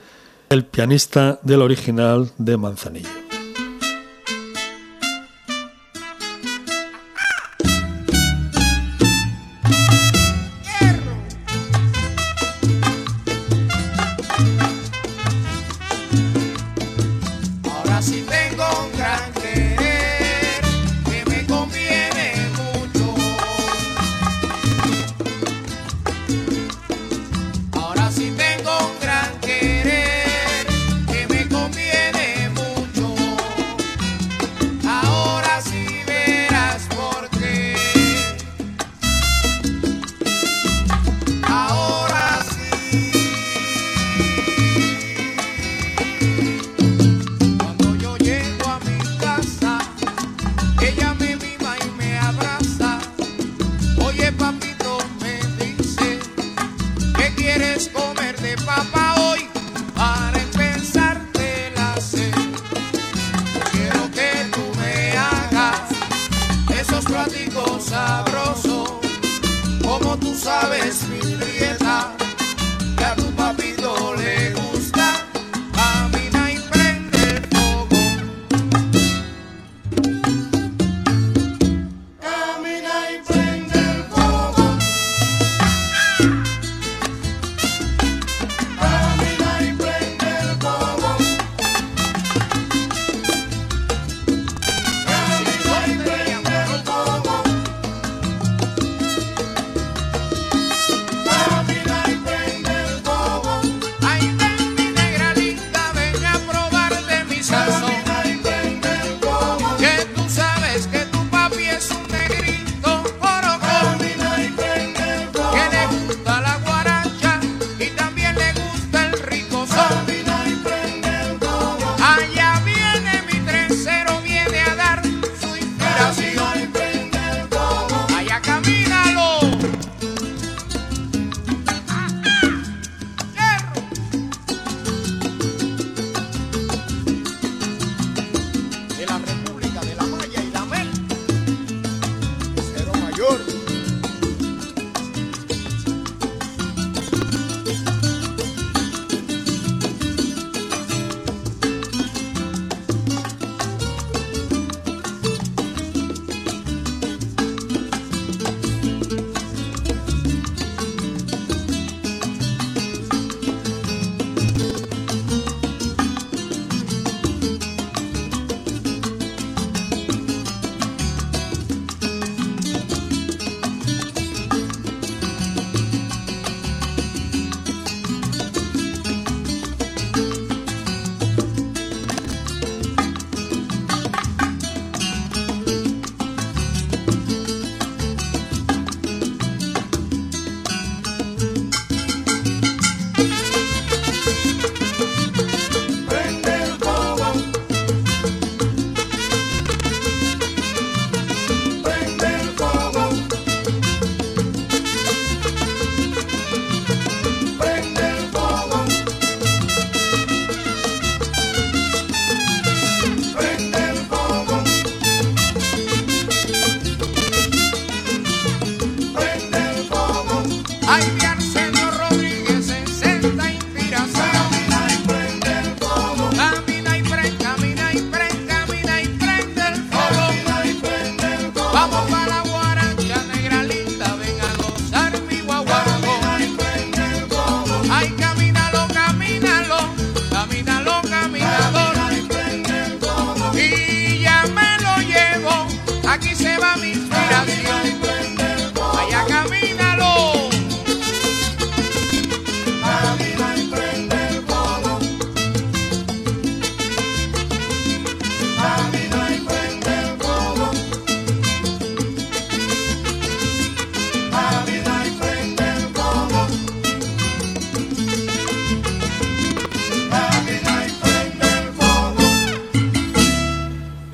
el 0.48 0.64
pianista 0.64 1.38
del 1.44 1.64
original 1.64 2.32
de 2.38 2.56
Manzanillo. 2.56 3.21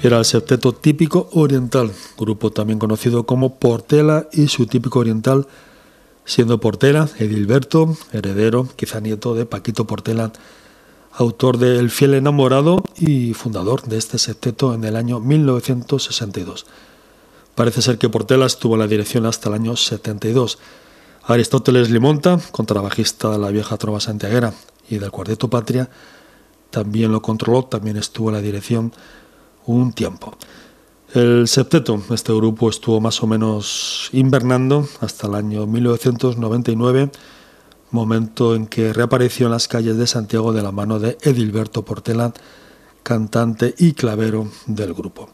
Era 0.08 0.20
el 0.20 0.24
septeto 0.24 0.72
típico 0.72 1.28
oriental, 1.34 1.92
grupo 2.18 2.50
también 2.50 2.80
conocido 2.80 3.26
como 3.26 3.56
Portela 3.56 4.30
y 4.32 4.48
su 4.48 4.66
típico 4.66 5.00
oriental, 5.00 5.48
siendo 6.24 6.62
Portela 6.62 7.10
Edilberto, 7.20 7.98
heredero, 8.14 8.70
quizá 8.78 9.02
nieto 9.02 9.36
de 9.36 9.46
Paquito 9.46 9.86
Portela, 9.86 10.32
autor 11.12 11.58
de 11.58 11.78
El 11.78 11.90
fiel 11.90 12.14
enamorado 12.14 12.86
y 12.96 13.34
fundador 13.34 13.82
de 13.82 13.98
este 13.98 14.18
septeto 14.18 14.74
en 14.74 14.86
el 14.86 14.96
año 14.96 15.20
1962. 15.20 16.66
Parece 17.54 17.82
ser 17.82 17.98
que 17.98 18.08
Portela 18.08 18.46
estuvo 18.46 18.76
en 18.76 18.80
la 18.80 18.88
dirección 18.88 19.26
hasta 19.26 19.50
el 19.50 19.56
año 19.56 19.76
72. 19.76 20.58
Aristóteles 21.26 21.90
Limonta, 21.90 22.40
contrabajista 22.52 23.30
de 23.30 23.40
la 23.40 23.50
vieja 23.50 23.76
trova 23.76 24.00
santiaguera 24.00 24.54
y 24.90 25.00
del 25.00 25.12
Cuarteto 25.12 25.50
Patria, 25.50 25.90
también 26.70 27.12
lo 27.12 27.22
controló, 27.22 27.66
también 27.66 27.98
estuvo 27.98 28.30
en 28.30 28.36
la 28.36 28.42
dirección 28.42 28.94
un 29.68 29.94
tiempo. 29.94 30.36
El 31.14 31.48
septeto, 31.48 32.02
este 32.10 32.34
grupo 32.34 32.70
estuvo 32.70 33.00
más 33.00 33.22
o 33.24 33.28
menos 33.28 34.10
invernando 34.12 34.88
hasta 35.00 35.28
el 35.28 35.36
año 35.36 35.66
1999, 35.66 37.12
momento 37.92 38.56
en 38.56 38.68
que 38.68 38.92
reapareció 38.92 39.46
en 39.46 39.54
las 39.54 39.68
calles 39.68 39.98
de 39.98 40.08
Santiago 40.08 40.52
de 40.52 40.62
la 40.62 40.72
mano 40.72 41.00
de 41.00 41.18
Edilberto 41.22 41.86
Portela, 41.86 42.34
cantante 43.04 43.74
y 43.78 43.94
clavero 43.94 44.50
del 44.66 44.94
grupo. 44.94 45.30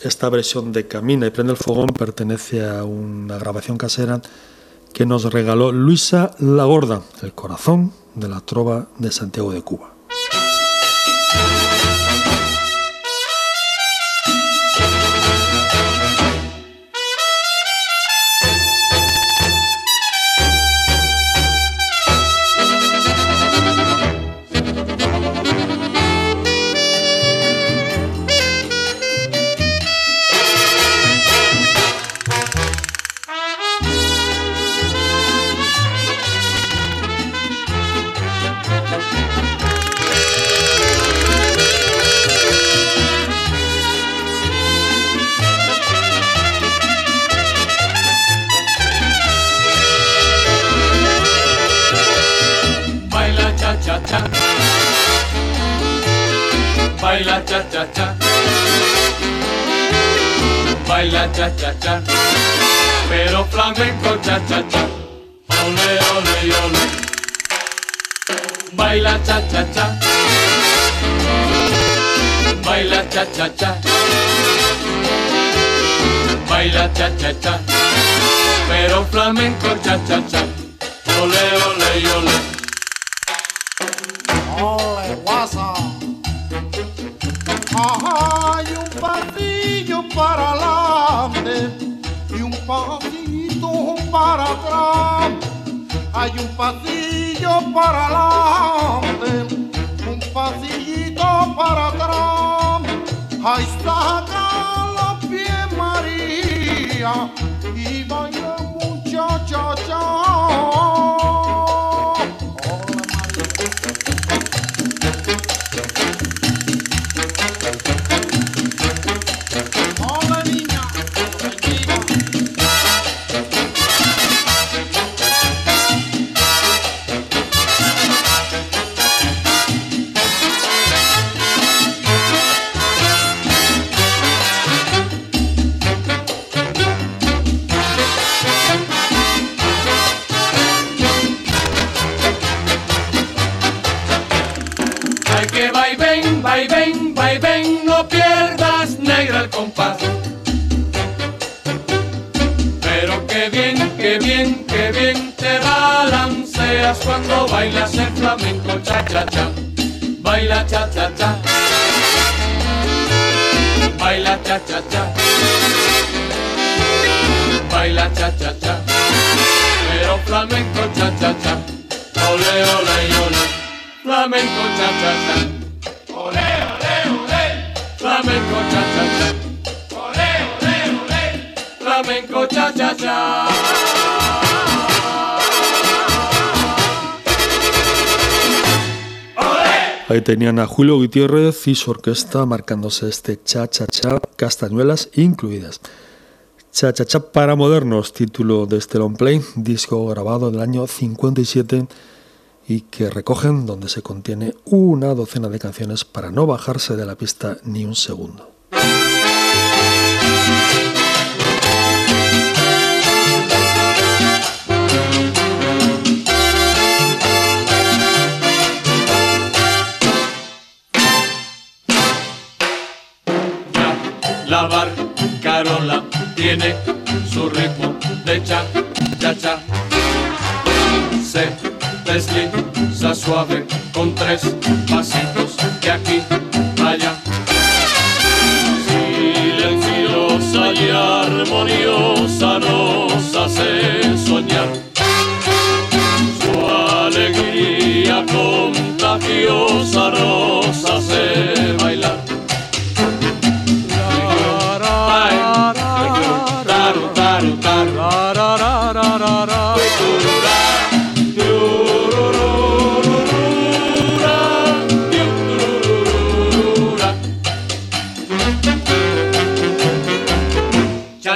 Esta 0.00 0.28
versión 0.28 0.70
de 0.70 0.86
Camina 0.86 1.26
y 1.26 1.30
Prende 1.30 1.52
el 1.52 1.58
Fogón 1.58 1.88
pertenece 1.88 2.64
a 2.64 2.84
una 2.84 3.38
grabación 3.38 3.78
casera 3.78 4.20
que 4.92 5.06
nos 5.06 5.32
regaló 5.32 5.72
Luisa 5.72 6.36
La 6.38 6.64
Gorda, 6.64 7.02
el 7.22 7.32
corazón 7.32 7.92
de 8.14 8.28
la 8.28 8.40
trova 8.40 8.86
de 8.98 9.10
Santiago 9.10 9.50
de 9.50 9.62
Cuba. 9.62 9.93
Baila 57.14 57.40
cha 57.46 57.62
cha 57.72 57.84
cha. 57.94 58.06
Baila 60.88 61.28
cha 61.36 61.48
cha 61.60 61.70
cha. 61.82 61.92
Pero 63.08 63.44
flamenco 63.52 64.16
cha 64.24 64.36
cha 64.48 64.58
cha. 64.72 64.82
Ole 65.62 65.90
ole 66.14 66.36
ole. 66.62 66.84
Baila 68.76 69.14
cha 69.26 69.38
cha 69.52 69.62
cha. 69.74 69.86
Baila 72.66 73.00
cha 73.12 73.24
cha 73.36 73.48
cha. 73.60 73.70
Baila 76.50 76.88
cha 76.98 77.08
cha 77.20 77.32
cha. 77.42 77.54
Pero 78.68 79.04
flamenco 79.12 79.70
cha 79.84 79.96
cha 80.08 80.18
cha. 80.30 80.42
Ole 81.22 81.44
ole 81.68 81.90
ole. 82.16 82.53
Para 90.14 90.52
adelante 90.52 91.54
y 92.30 92.42
un 92.42 92.52
pasito 92.66 93.94
para 94.10 94.44
atrás. 94.44 95.32
Hay 96.12 96.30
un 96.38 96.48
pasillo 96.56 97.72
para 97.74 98.06
adelante, 98.06 99.54
un 100.08 100.20
pasillito 100.32 101.54
para 101.56 101.88
atrás. 101.88 102.82
Ahí 103.44 103.64
está 103.64 104.24
la 104.96 105.18
pie 105.28 105.54
María 105.76 107.30
y 107.74 108.04
baila 108.04 108.56
muchacha 108.80 109.74
cha. 109.86 110.24
Ole, 111.34 111.53
bien, 154.24 154.64
qué 154.66 154.90
bien, 154.92 155.32
te 155.36 155.58
balanceas 155.58 156.98
cuando 157.04 157.46
bailas 157.48 157.94
el 157.94 158.06
flamenco 158.16 158.78
cha 158.82 159.04
cha 159.04 159.26
cha. 159.26 159.50
Baila 160.22 160.66
cha 160.66 160.88
cha 160.90 161.10
cha. 161.14 161.36
Baila 163.98 164.38
cha 164.42 164.58
cha 164.66 164.80
cha. 164.90 165.04
Baila 167.70 168.10
cha 168.14 168.30
cha 168.38 168.52
cha. 168.60 168.74
Pero 169.90 170.18
flamenco 170.26 170.80
cha 170.96 171.10
cha 171.20 171.34
cha. 171.42 171.54
Ole 172.28 172.54
ole 172.76 172.98
ole. 173.24 173.44
Flamenco 174.02 174.64
cha 174.78 174.88
cha 175.00 175.12
cha. 175.24 175.36
Ole 176.14 176.46
ole 176.70 176.94
ole. 177.14 177.42
Flamenco 177.98 178.58
cha 178.72 178.82
cha 178.94 179.04
cha. 179.18 179.28
Ole 180.04 180.30
ole 180.50 180.76
ole. 181.00 181.22
Flamenco 181.80 182.46
cha 182.46 182.72
cha 182.72 182.94
cha. 182.94 184.03
Ahí 190.14 190.20
tenían 190.20 190.60
a 190.60 190.68
Julio 190.68 190.96
Gutiérrez 190.96 191.66
y 191.66 191.74
su 191.74 191.90
orquesta 191.90 192.46
marcándose 192.46 193.08
este 193.08 193.42
cha-cha-cha, 193.42 194.20
castañuelas 194.36 195.08
incluidas. 195.14 195.80
Cha-cha-cha 196.70 197.32
para 197.32 197.56
modernos, 197.56 198.12
título 198.12 198.66
de 198.66 198.76
este 198.76 198.98
long 198.98 199.16
play, 199.16 199.40
disco 199.56 200.06
grabado 200.06 200.52
del 200.52 200.60
año 200.60 200.86
57 200.86 201.88
y 202.68 202.82
que 202.82 203.10
recogen 203.10 203.66
donde 203.66 203.88
se 203.88 204.02
contiene 204.02 204.54
una 204.66 205.16
docena 205.16 205.48
de 205.48 205.58
canciones 205.58 206.04
para 206.04 206.30
no 206.30 206.46
bajarse 206.46 206.94
de 206.94 207.06
la 207.06 207.16
pista 207.16 207.56
ni 207.64 207.84
un 207.84 207.96
segundo. 207.96 208.53
Tiene 226.34 226.74
su 227.30 227.48
ritmo 227.48 227.94
de 228.24 228.42
cha, 228.42 228.64
cha, 229.20 229.34
cha. 229.36 229.58
Se 231.24 231.48
desliza 232.04 233.14
suave 233.14 233.66
con 233.92 234.14
tres 234.14 234.42
pasitos 234.88 235.56
de 235.80 235.90
aquí 235.90 236.22
allá. 236.84 237.14
Silenciosa 238.86 240.72
y 240.72 240.90
armoniosa 240.90 242.58
nos 242.58 243.36
hace 243.36 244.16
soñar. 244.26 244.68
Su 246.40 246.66
alegría 246.66 248.24
contagiosa 248.26 250.10
nos 250.10 250.84
hace 250.84 251.83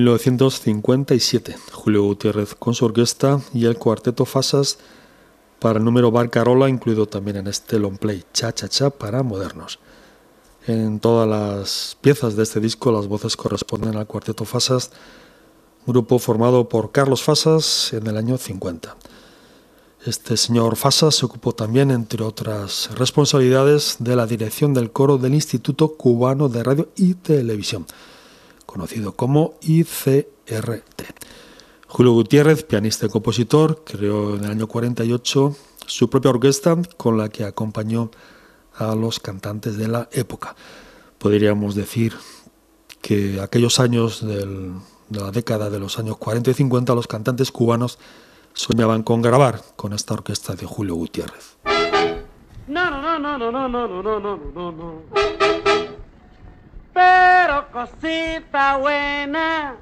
1957. 0.00 1.56
Julio 1.72 2.04
Gutiérrez 2.04 2.54
con 2.54 2.72
su 2.72 2.84
orquesta 2.84 3.40
y 3.52 3.66
el 3.66 3.76
cuarteto 3.76 4.24
Fasas 4.24 4.78
para 5.58 5.80
el 5.80 5.84
número 5.84 6.12
Barcarola, 6.12 6.68
incluido 6.68 7.06
también 7.06 7.38
en 7.38 7.48
este 7.48 7.80
long 7.80 7.98
play 7.98 8.24
Cha 8.32 8.52
Cha 8.54 8.68
Cha 8.68 8.90
para 8.90 9.24
modernos. 9.24 9.80
En 10.68 11.00
todas 11.00 11.28
las 11.28 11.96
piezas 12.00 12.36
de 12.36 12.44
este 12.44 12.60
disco 12.60 12.92
las 12.92 13.08
voces 13.08 13.36
corresponden 13.36 13.96
al 13.96 14.06
cuarteto 14.06 14.44
Fasas, 14.44 14.92
grupo 15.84 16.20
formado 16.20 16.68
por 16.68 16.92
Carlos 16.92 17.24
Fasas 17.24 17.92
en 17.92 18.06
el 18.06 18.16
año 18.16 18.38
50. 18.38 18.94
Este 20.06 20.36
señor 20.36 20.76
Fasas 20.76 21.16
se 21.16 21.26
ocupó 21.26 21.56
también, 21.56 21.90
entre 21.90 22.22
otras 22.22 22.90
responsabilidades, 22.96 23.96
de 23.98 24.14
la 24.14 24.28
dirección 24.28 24.74
del 24.74 24.92
coro 24.92 25.18
del 25.18 25.34
Instituto 25.34 25.96
Cubano 25.96 26.48
de 26.48 26.62
Radio 26.62 26.88
y 26.94 27.14
Televisión, 27.14 27.84
conocido 28.72 29.12
como 29.12 29.54
ICRT. 29.62 31.02
Julio 31.88 32.12
Gutiérrez, 32.12 32.64
pianista 32.64 33.06
y 33.06 33.08
compositor, 33.08 33.82
creó 33.82 34.36
en 34.36 34.44
el 34.44 34.50
año 34.50 34.66
48 34.68 35.56
su 35.86 36.10
propia 36.10 36.30
orquesta 36.30 36.76
con 36.98 37.16
la 37.16 37.30
que 37.30 37.44
acompañó 37.44 38.10
a 38.76 38.94
los 38.94 39.20
cantantes 39.20 39.78
de 39.78 39.88
la 39.88 40.08
época. 40.12 40.54
Podríamos 41.16 41.74
decir 41.74 42.14
que 43.00 43.40
aquellos 43.40 43.80
años 43.80 44.20
del- 44.24 44.74
de 45.08 45.20
la 45.20 45.30
década 45.30 45.70
de 45.70 45.80
los 45.80 45.98
años 45.98 46.18
40 46.18 46.50
y 46.50 46.54
50 46.54 46.94
los 46.94 47.06
cantantes 47.06 47.50
cubanos 47.50 47.98
soñaban 48.52 49.02
con 49.02 49.22
grabar 49.22 49.62
con 49.76 49.94
esta 49.94 50.12
orquesta 50.12 50.54
de 50.54 50.66
Julio 50.66 50.94
Gutiérrez. 50.94 51.56
No, 52.68 52.90
no, 52.90 53.18
no, 53.18 53.38
Pero 56.98 57.70
cosita 57.70 58.76
buena. 58.76 59.76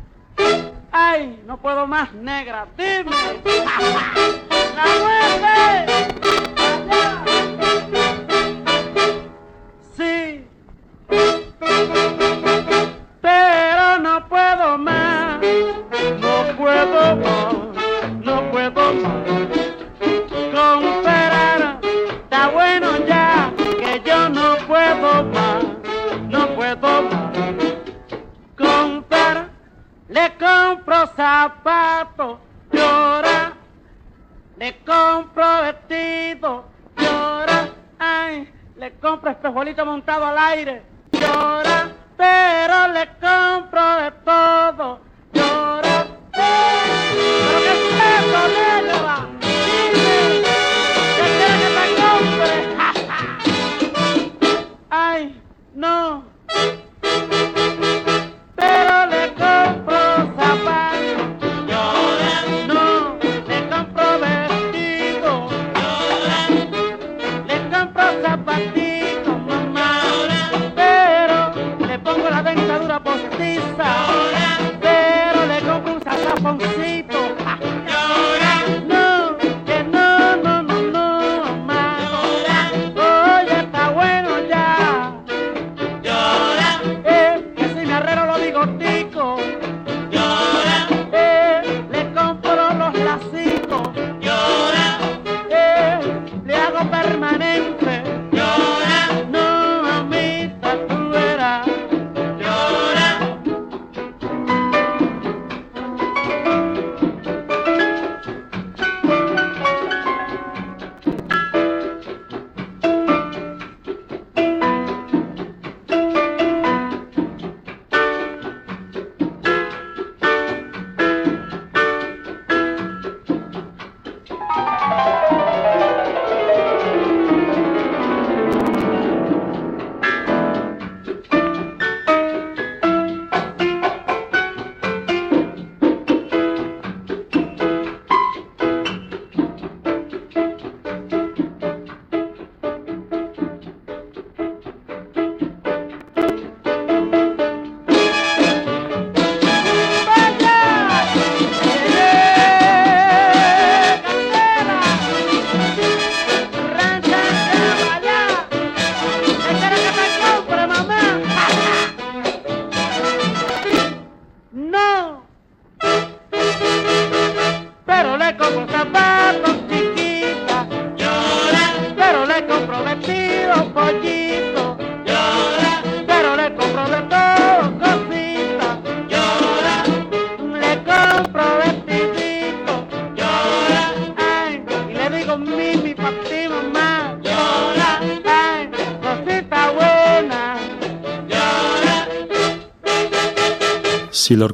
Ay, 0.93 1.43
no 1.47 1.57
puedo 1.57 1.87
más 1.87 2.13
negra, 2.13 2.67
dime. 2.77 3.11
La 4.77 4.85
muerte. 5.01 6.07
Le 30.17 30.33
compro 30.39 31.07
zapatos, 31.15 32.39
llora, 32.73 33.53
le 34.57 34.79
compro 34.79 35.45
vestido, 35.61 36.65
llora, 36.97 37.69
ay, 37.99 38.51
le 38.77 38.93
compro 38.95 39.31
espejuelito 39.31 39.85
montado 39.85 40.25
al 40.25 40.39
aire, 40.39 40.83
llora, 41.13 41.93
pero 42.17 42.89
le 42.95 43.07
compro 43.21 43.97
de 43.97 44.11
todo, 44.25 45.01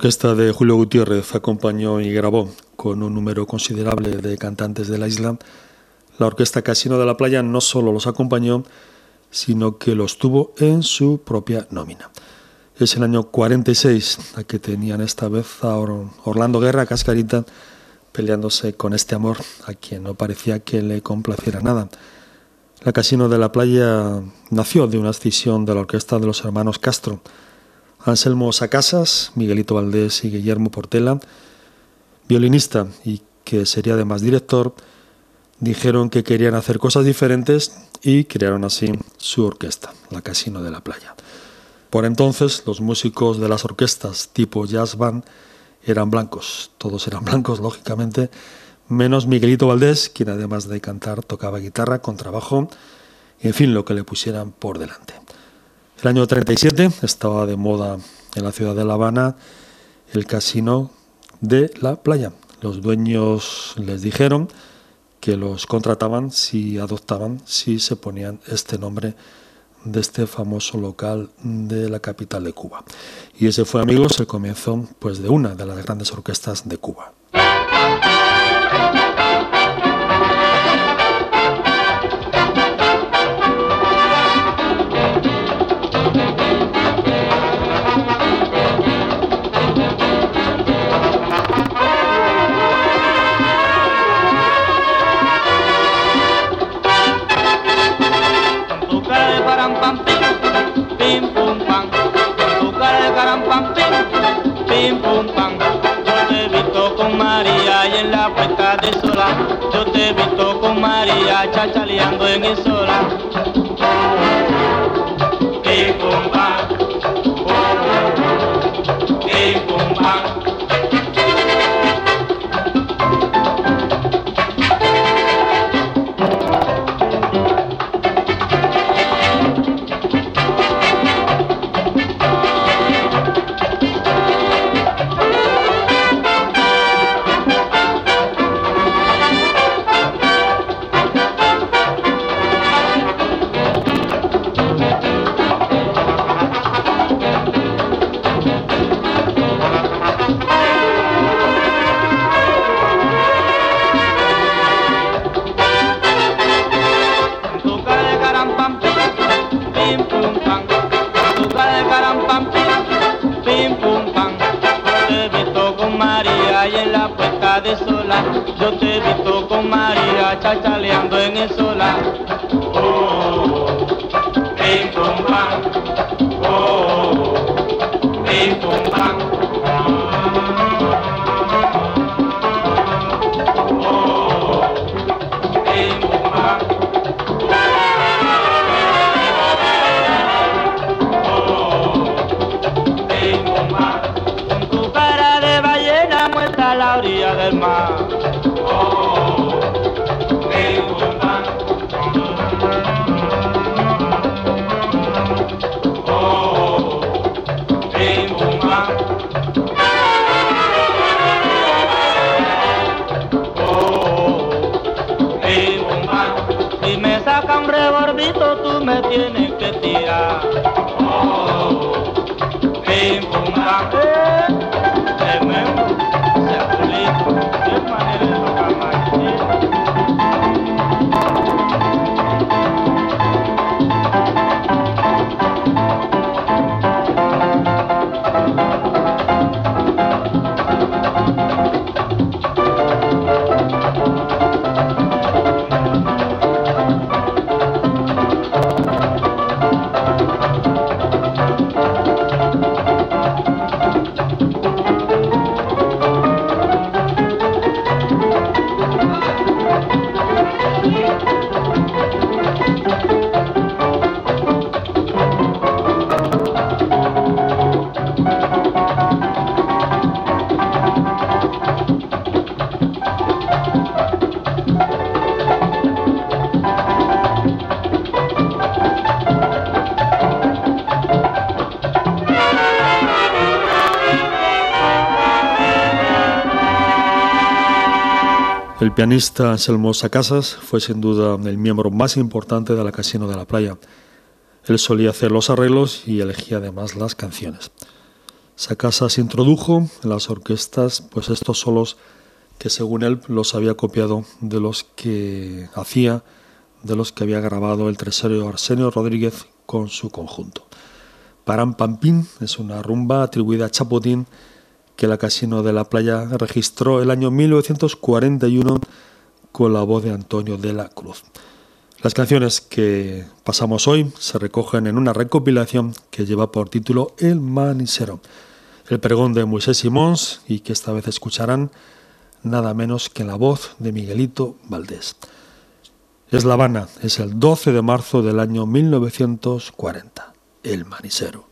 orquesta 0.02 0.34
de 0.34 0.50
Julio 0.50 0.74
Gutiérrez 0.74 1.32
acompañó 1.36 2.00
y 2.00 2.12
grabó 2.12 2.50
con 2.74 3.04
un 3.04 3.14
número 3.14 3.46
considerable 3.46 4.16
de 4.16 4.36
cantantes 4.36 4.88
de 4.88 4.98
la 4.98 5.06
isla, 5.06 5.38
la 6.18 6.26
orquesta 6.26 6.62
Casino 6.62 6.98
de 6.98 7.06
la 7.06 7.16
Playa 7.16 7.44
no 7.44 7.60
solo 7.60 7.92
los 7.92 8.08
acompañó, 8.08 8.64
sino 9.30 9.78
que 9.78 9.94
los 9.94 10.18
tuvo 10.18 10.54
en 10.58 10.82
su 10.82 11.18
propia 11.18 11.68
nómina. 11.70 12.10
Es 12.80 12.96
el 12.96 13.04
año 13.04 13.30
46 13.30 14.32
a 14.34 14.42
que 14.42 14.58
tenían 14.58 15.02
esta 15.02 15.28
vez 15.28 15.62
a 15.62 15.76
Or- 15.76 16.08
Orlando 16.24 16.58
Guerra 16.58 16.84
Cascarita 16.84 17.44
peleándose 18.10 18.74
con 18.74 18.94
este 18.94 19.14
amor 19.14 19.36
a 19.66 19.74
quien 19.74 20.02
no 20.02 20.14
parecía 20.14 20.58
que 20.58 20.82
le 20.82 21.00
complaciera 21.00 21.60
nada. 21.60 21.88
La 22.80 22.92
Casino 22.92 23.28
de 23.28 23.38
la 23.38 23.52
Playa 23.52 24.20
nació 24.50 24.88
de 24.88 24.98
una 24.98 25.10
escisión 25.10 25.64
de 25.64 25.74
la 25.76 25.82
orquesta 25.82 26.18
de 26.18 26.26
los 26.26 26.44
hermanos 26.44 26.80
Castro, 26.80 27.20
Anselmo 28.04 28.52
Sacasas, 28.52 29.32
Miguelito 29.34 29.74
Valdés 29.74 30.24
y 30.24 30.30
Guillermo 30.30 30.70
Portela, 30.70 31.20
violinista 32.28 32.86
y 33.04 33.22
que 33.44 33.66
sería 33.66 33.94
además 33.94 34.22
director, 34.22 34.74
dijeron 35.60 36.10
que 36.10 36.24
querían 36.24 36.54
hacer 36.54 36.78
cosas 36.78 37.04
diferentes 37.04 37.76
y 38.02 38.24
crearon 38.24 38.64
así 38.64 38.92
su 39.18 39.44
orquesta, 39.44 39.92
la 40.10 40.22
Casino 40.22 40.62
de 40.62 40.70
la 40.70 40.82
Playa. 40.82 41.14
Por 41.90 42.04
entonces 42.04 42.64
los 42.66 42.80
músicos 42.80 43.38
de 43.38 43.48
las 43.48 43.64
orquestas 43.64 44.30
tipo 44.32 44.64
jazz 44.66 44.96
band 44.96 45.24
eran 45.84 46.10
blancos, 46.10 46.70
todos 46.78 47.06
eran 47.06 47.24
blancos 47.24 47.60
lógicamente, 47.60 48.30
menos 48.88 49.26
Miguelito 49.26 49.68
Valdés, 49.68 50.08
quien 50.08 50.30
además 50.30 50.68
de 50.68 50.80
cantar 50.80 51.22
tocaba 51.22 51.58
guitarra, 51.58 52.02
contrabajo, 52.02 52.68
y 53.40 53.48
en 53.48 53.54
fin, 53.54 53.74
lo 53.74 53.84
que 53.84 53.94
le 53.94 54.04
pusieran 54.04 54.52
por 54.52 54.78
delante. 54.78 55.21
El 56.02 56.08
año 56.08 56.26
37 56.26 56.90
estaba 57.02 57.46
de 57.46 57.54
moda 57.54 57.96
en 58.34 58.42
la 58.42 58.50
ciudad 58.50 58.74
de 58.74 58.84
La 58.84 58.94
Habana 58.94 59.36
el 60.12 60.26
casino 60.26 60.90
de 61.40 61.72
la 61.80 61.94
playa. 61.94 62.32
Los 62.60 62.82
dueños 62.82 63.74
les 63.76 64.02
dijeron 64.02 64.48
que 65.20 65.36
los 65.36 65.64
contrataban 65.66 66.32
si 66.32 66.76
adoptaban, 66.78 67.40
si 67.44 67.78
se 67.78 67.94
ponían 67.94 68.40
este 68.48 68.78
nombre 68.78 69.14
de 69.84 70.00
este 70.00 70.26
famoso 70.26 70.76
local 70.76 71.30
de 71.44 71.88
la 71.88 72.00
capital 72.00 72.42
de 72.42 72.52
Cuba. 72.52 72.84
Y 73.38 73.46
ese 73.46 73.64
fue, 73.64 73.80
amigos, 73.80 74.18
el 74.18 74.26
comienzo 74.26 74.88
pues, 74.98 75.22
de 75.22 75.28
una 75.28 75.54
de 75.54 75.66
las 75.66 75.84
grandes 75.84 76.10
orquestas 76.10 76.68
de 76.68 76.78
Cuba. 76.78 77.12
De 108.82 108.92
sola, 109.00 109.58
yo 109.72 109.84
te 109.92 110.08
he 110.08 110.12
visto 110.12 110.60
con 110.60 110.80
María 110.80 111.50
chachaleando 111.52 112.26
en 112.26 112.44
el 112.44 112.56
El 288.92 288.96
pianista 288.96 289.50
Anselmo 289.50 289.94
Sacasas 289.94 290.54
fue 290.54 290.78
sin 290.78 291.00
duda 291.00 291.38
el 291.48 291.56
miembro 291.56 291.90
más 291.90 292.18
importante 292.18 292.74
de 292.74 292.84
la 292.84 292.92
Casino 292.92 293.26
de 293.26 293.34
la 293.34 293.46
Playa. 293.46 293.78
Él 294.66 294.78
solía 294.78 295.08
hacer 295.08 295.32
los 295.32 295.48
arreglos 295.48 296.06
y 296.06 296.20
elegía 296.20 296.58
además 296.58 296.94
las 296.94 297.14
canciones. 297.14 297.70
Sacasas 298.54 299.16
introdujo 299.16 299.88
en 300.04 300.10
las 300.10 300.28
orquestas 300.28 301.00
pues 301.00 301.30
estos 301.30 301.58
solos 301.58 301.96
que 302.58 302.68
según 302.68 303.02
él 303.02 303.22
los 303.28 303.54
había 303.54 303.72
copiado 303.78 304.26
de 304.42 304.60
los 304.60 304.84
que 304.84 305.70
hacía, 305.74 306.22
de 306.82 306.94
los 306.94 307.12
que 307.12 307.24
había 307.24 307.40
grabado 307.40 307.88
el 307.88 307.96
tercero 307.96 308.46
Arsenio 308.46 308.90
Rodríguez 308.90 309.46
con 309.64 309.88
su 309.88 310.10
conjunto. 310.10 310.66
Param 311.46 311.76
Pampín 311.78 312.28
es 312.40 312.58
una 312.58 312.82
rumba 312.82 313.22
atribuida 313.22 313.64
a 313.64 313.70
Chapotín 313.70 314.26
que 315.02 315.08
la 315.08 315.18
Casino 315.18 315.64
de 315.64 315.72
la 315.72 315.82
Playa 315.82 316.26
registró 316.38 317.02
el 317.02 317.10
año 317.10 317.32
1941 317.32 318.80
con 319.50 319.72
la 319.72 319.82
voz 319.82 320.04
de 320.04 320.12
Antonio 320.12 320.58
de 320.58 320.72
la 320.72 320.90
Cruz. 320.90 321.24
Las 322.04 322.14
canciones 322.14 322.60
que 322.60 323.24
pasamos 323.42 323.88
hoy 323.88 324.12
se 324.16 324.38
recogen 324.38 324.86
en 324.86 324.96
una 324.96 325.12
recopilación 325.12 325.92
que 326.12 326.24
lleva 326.24 326.52
por 326.52 326.68
título 326.68 327.16
El 327.18 327.40
Manisero, 327.40 328.20
el 328.90 329.00
pregón 329.00 329.32
de 329.32 329.44
Moisés 329.44 329.78
Simons 329.78 330.42
y 330.46 330.60
que 330.60 330.72
esta 330.72 330.92
vez 330.92 331.08
escucharán 331.08 331.72
nada 332.44 332.72
menos 332.72 333.10
que 333.10 333.24
la 333.24 333.34
voz 333.34 333.74
de 333.80 333.90
Miguelito 333.90 334.54
Valdés. 334.68 335.16
Es 336.30 336.44
La 336.44 336.54
Habana, 336.54 336.86
es 337.02 337.18
el 337.18 337.40
12 337.40 337.72
de 337.72 337.82
marzo 337.82 338.22
del 338.22 338.38
año 338.38 338.66
1940, 338.66 340.32
El 340.62 340.84
Manisero. 340.84 341.51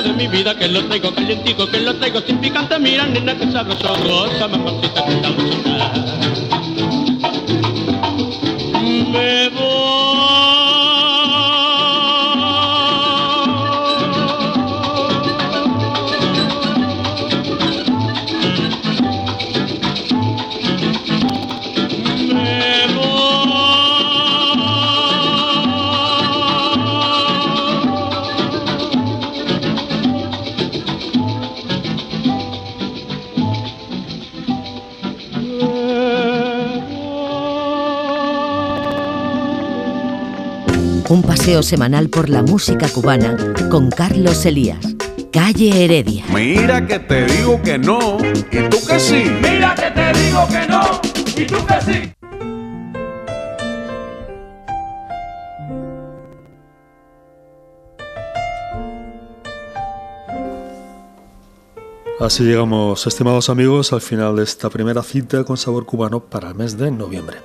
de 0.00 0.12
mi 0.14 0.26
vida 0.26 0.56
que 0.56 0.68
lo 0.68 0.84
traigo 0.86 1.14
calientico, 1.14 1.66
que 1.68 1.80
lo 1.80 1.94
traigo 1.96 2.20
sin 2.22 2.38
picante. 2.38 2.78
Mira, 2.78 3.06
nena, 3.06 3.36
que 3.36 3.50
sabroso, 3.50 3.94
goza, 4.04 4.48
mamacita, 4.48 5.04
que 5.04 5.12
está 5.12 5.30
Me 9.12 9.48
voy. 9.50 9.71
Paseo 41.42 41.64
semanal 41.64 42.08
por 42.08 42.28
la 42.28 42.40
música 42.40 42.88
cubana 42.88 43.36
con 43.68 43.90
Carlos 43.90 44.46
Elías. 44.46 44.78
Calle 45.32 45.84
Heredia. 45.84 46.24
Mira 46.32 46.86
que 46.86 47.00
te 47.00 47.26
digo 47.26 47.60
que 47.60 47.78
no, 47.78 48.18
y 48.52 48.68
tú 48.68 48.76
que 48.86 49.00
sí. 49.00 49.24
Mira 49.42 49.74
que 49.74 49.90
te 49.90 50.20
digo 50.20 50.46
que 50.46 50.68
no, 50.68 51.00
y 51.36 51.44
tú 51.44 51.56
que 51.66 51.80
sí. 51.80 52.12
Así 62.20 62.44
llegamos, 62.44 63.04
estimados 63.08 63.48
amigos, 63.48 63.92
al 63.92 64.00
final 64.00 64.36
de 64.36 64.44
esta 64.44 64.70
primera 64.70 65.02
cita 65.02 65.42
con 65.42 65.56
sabor 65.56 65.86
cubano 65.86 66.20
para 66.20 66.50
el 66.50 66.54
mes 66.54 66.78
de 66.78 66.92
noviembre. 66.92 67.38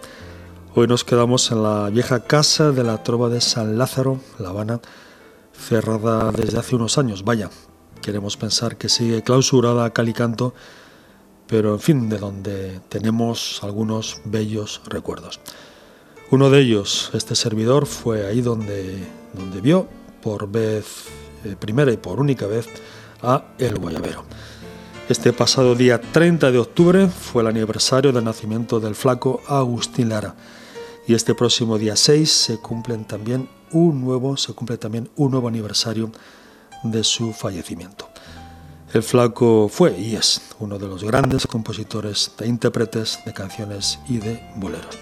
Hoy 0.80 0.86
nos 0.86 1.04
quedamos 1.04 1.50
en 1.50 1.64
la 1.64 1.90
vieja 1.90 2.20
casa 2.20 2.72
de 2.72 2.84
la 2.84 3.02
Trova 3.02 3.30
de 3.30 3.42
San 3.42 3.80
Lázaro, 3.80 4.20
La 4.38 4.50
Habana, 4.50 4.80
cerrada 5.52 6.32
desde 6.32 6.60
hace 6.60 6.76
unos 6.76 7.00
años. 7.00 7.24
Vaya, 7.24 7.50
queremos 8.04 8.38
pensar 8.38 8.78
que 8.78 8.88
sigue 8.88 9.24
clausurada 9.24 9.86
a 9.86 9.90
calicanto, 9.90 10.54
pero 11.48 11.74
en 11.74 11.80
fin, 11.80 12.10
de 12.10 12.20
donde 12.20 12.80
tenemos 12.90 13.60
algunos 13.64 14.22
bellos 14.24 14.84
recuerdos. 14.86 15.40
Uno 16.30 16.52
de 16.52 16.60
ellos, 16.60 17.10
este 17.16 17.34
servidor, 17.34 17.88
fue 17.88 18.28
ahí 18.28 18.42
donde, 18.42 19.00
donde 19.34 19.62
vio 19.62 19.88
por 20.22 20.48
vez 20.48 21.06
eh, 21.44 21.56
primera 21.60 21.92
y 21.92 21.98
por 21.98 22.20
única 22.20 22.46
vez 22.46 22.68
a 23.24 23.46
El 23.58 23.80
Guayabero. 23.80 24.26
Este 25.10 25.34
pasado 25.34 25.74
día 25.74 26.00
30 26.00 26.52
de 26.52 26.60
octubre 26.60 27.08
fue 27.08 27.42
el 27.42 27.48
aniversario 27.48 28.12
del 28.12 28.26
nacimiento 28.26 28.80
del 28.80 28.94
flaco 28.94 29.42
Agustín 29.48 30.10
Lara 30.10 30.36
y 31.08 31.14
este 31.14 31.34
próximo 31.34 31.78
día 31.78 31.96
6 31.96 32.30
se 32.30 32.58
cumplen 32.58 33.06
también 33.06 33.50
un 33.72 34.02
nuevo, 34.02 34.36
se 34.36 34.54
cumple 34.54 34.78
también 34.78 35.10
un 35.16 35.32
nuevo 35.32 35.48
aniversario 35.48 36.12
de 36.84 37.04
su 37.04 37.34
fallecimiento. 37.34 38.10
El 38.94 39.04
flaco 39.04 39.70
fue 39.70 39.98
y 39.98 40.16
es 40.16 40.42
uno 40.60 40.78
de 40.78 40.88
los 40.88 41.04
grandes 41.04 41.48
compositores 41.48 42.32
e 42.40 42.48
intérpretes 42.48 43.20
de 43.26 43.34
canciones 43.34 44.00
y 44.08 44.18
de 44.18 44.42
boleros. 44.56 44.98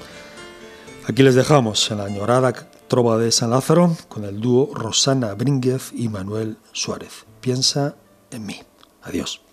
Aquí 1.08 1.22
les 1.22 1.36
dejamos 1.36 1.90
en 1.92 2.00
la 2.00 2.06
añorada 2.06 2.54
Trova 2.88 3.18
de 3.18 3.32
San 3.32 3.50
Lázaro 3.50 3.96
con 4.08 4.26
el 4.26 4.40
dúo 4.40 4.72
Rosana 4.74 5.34
Brínguez 5.34 5.92
y 5.94 6.08
Manuel 6.10 6.58
Suárez. 6.72 7.26
Piensa 7.42 7.96
en 8.32 8.46
mí. 8.46 8.62
Adiós. 9.02 9.45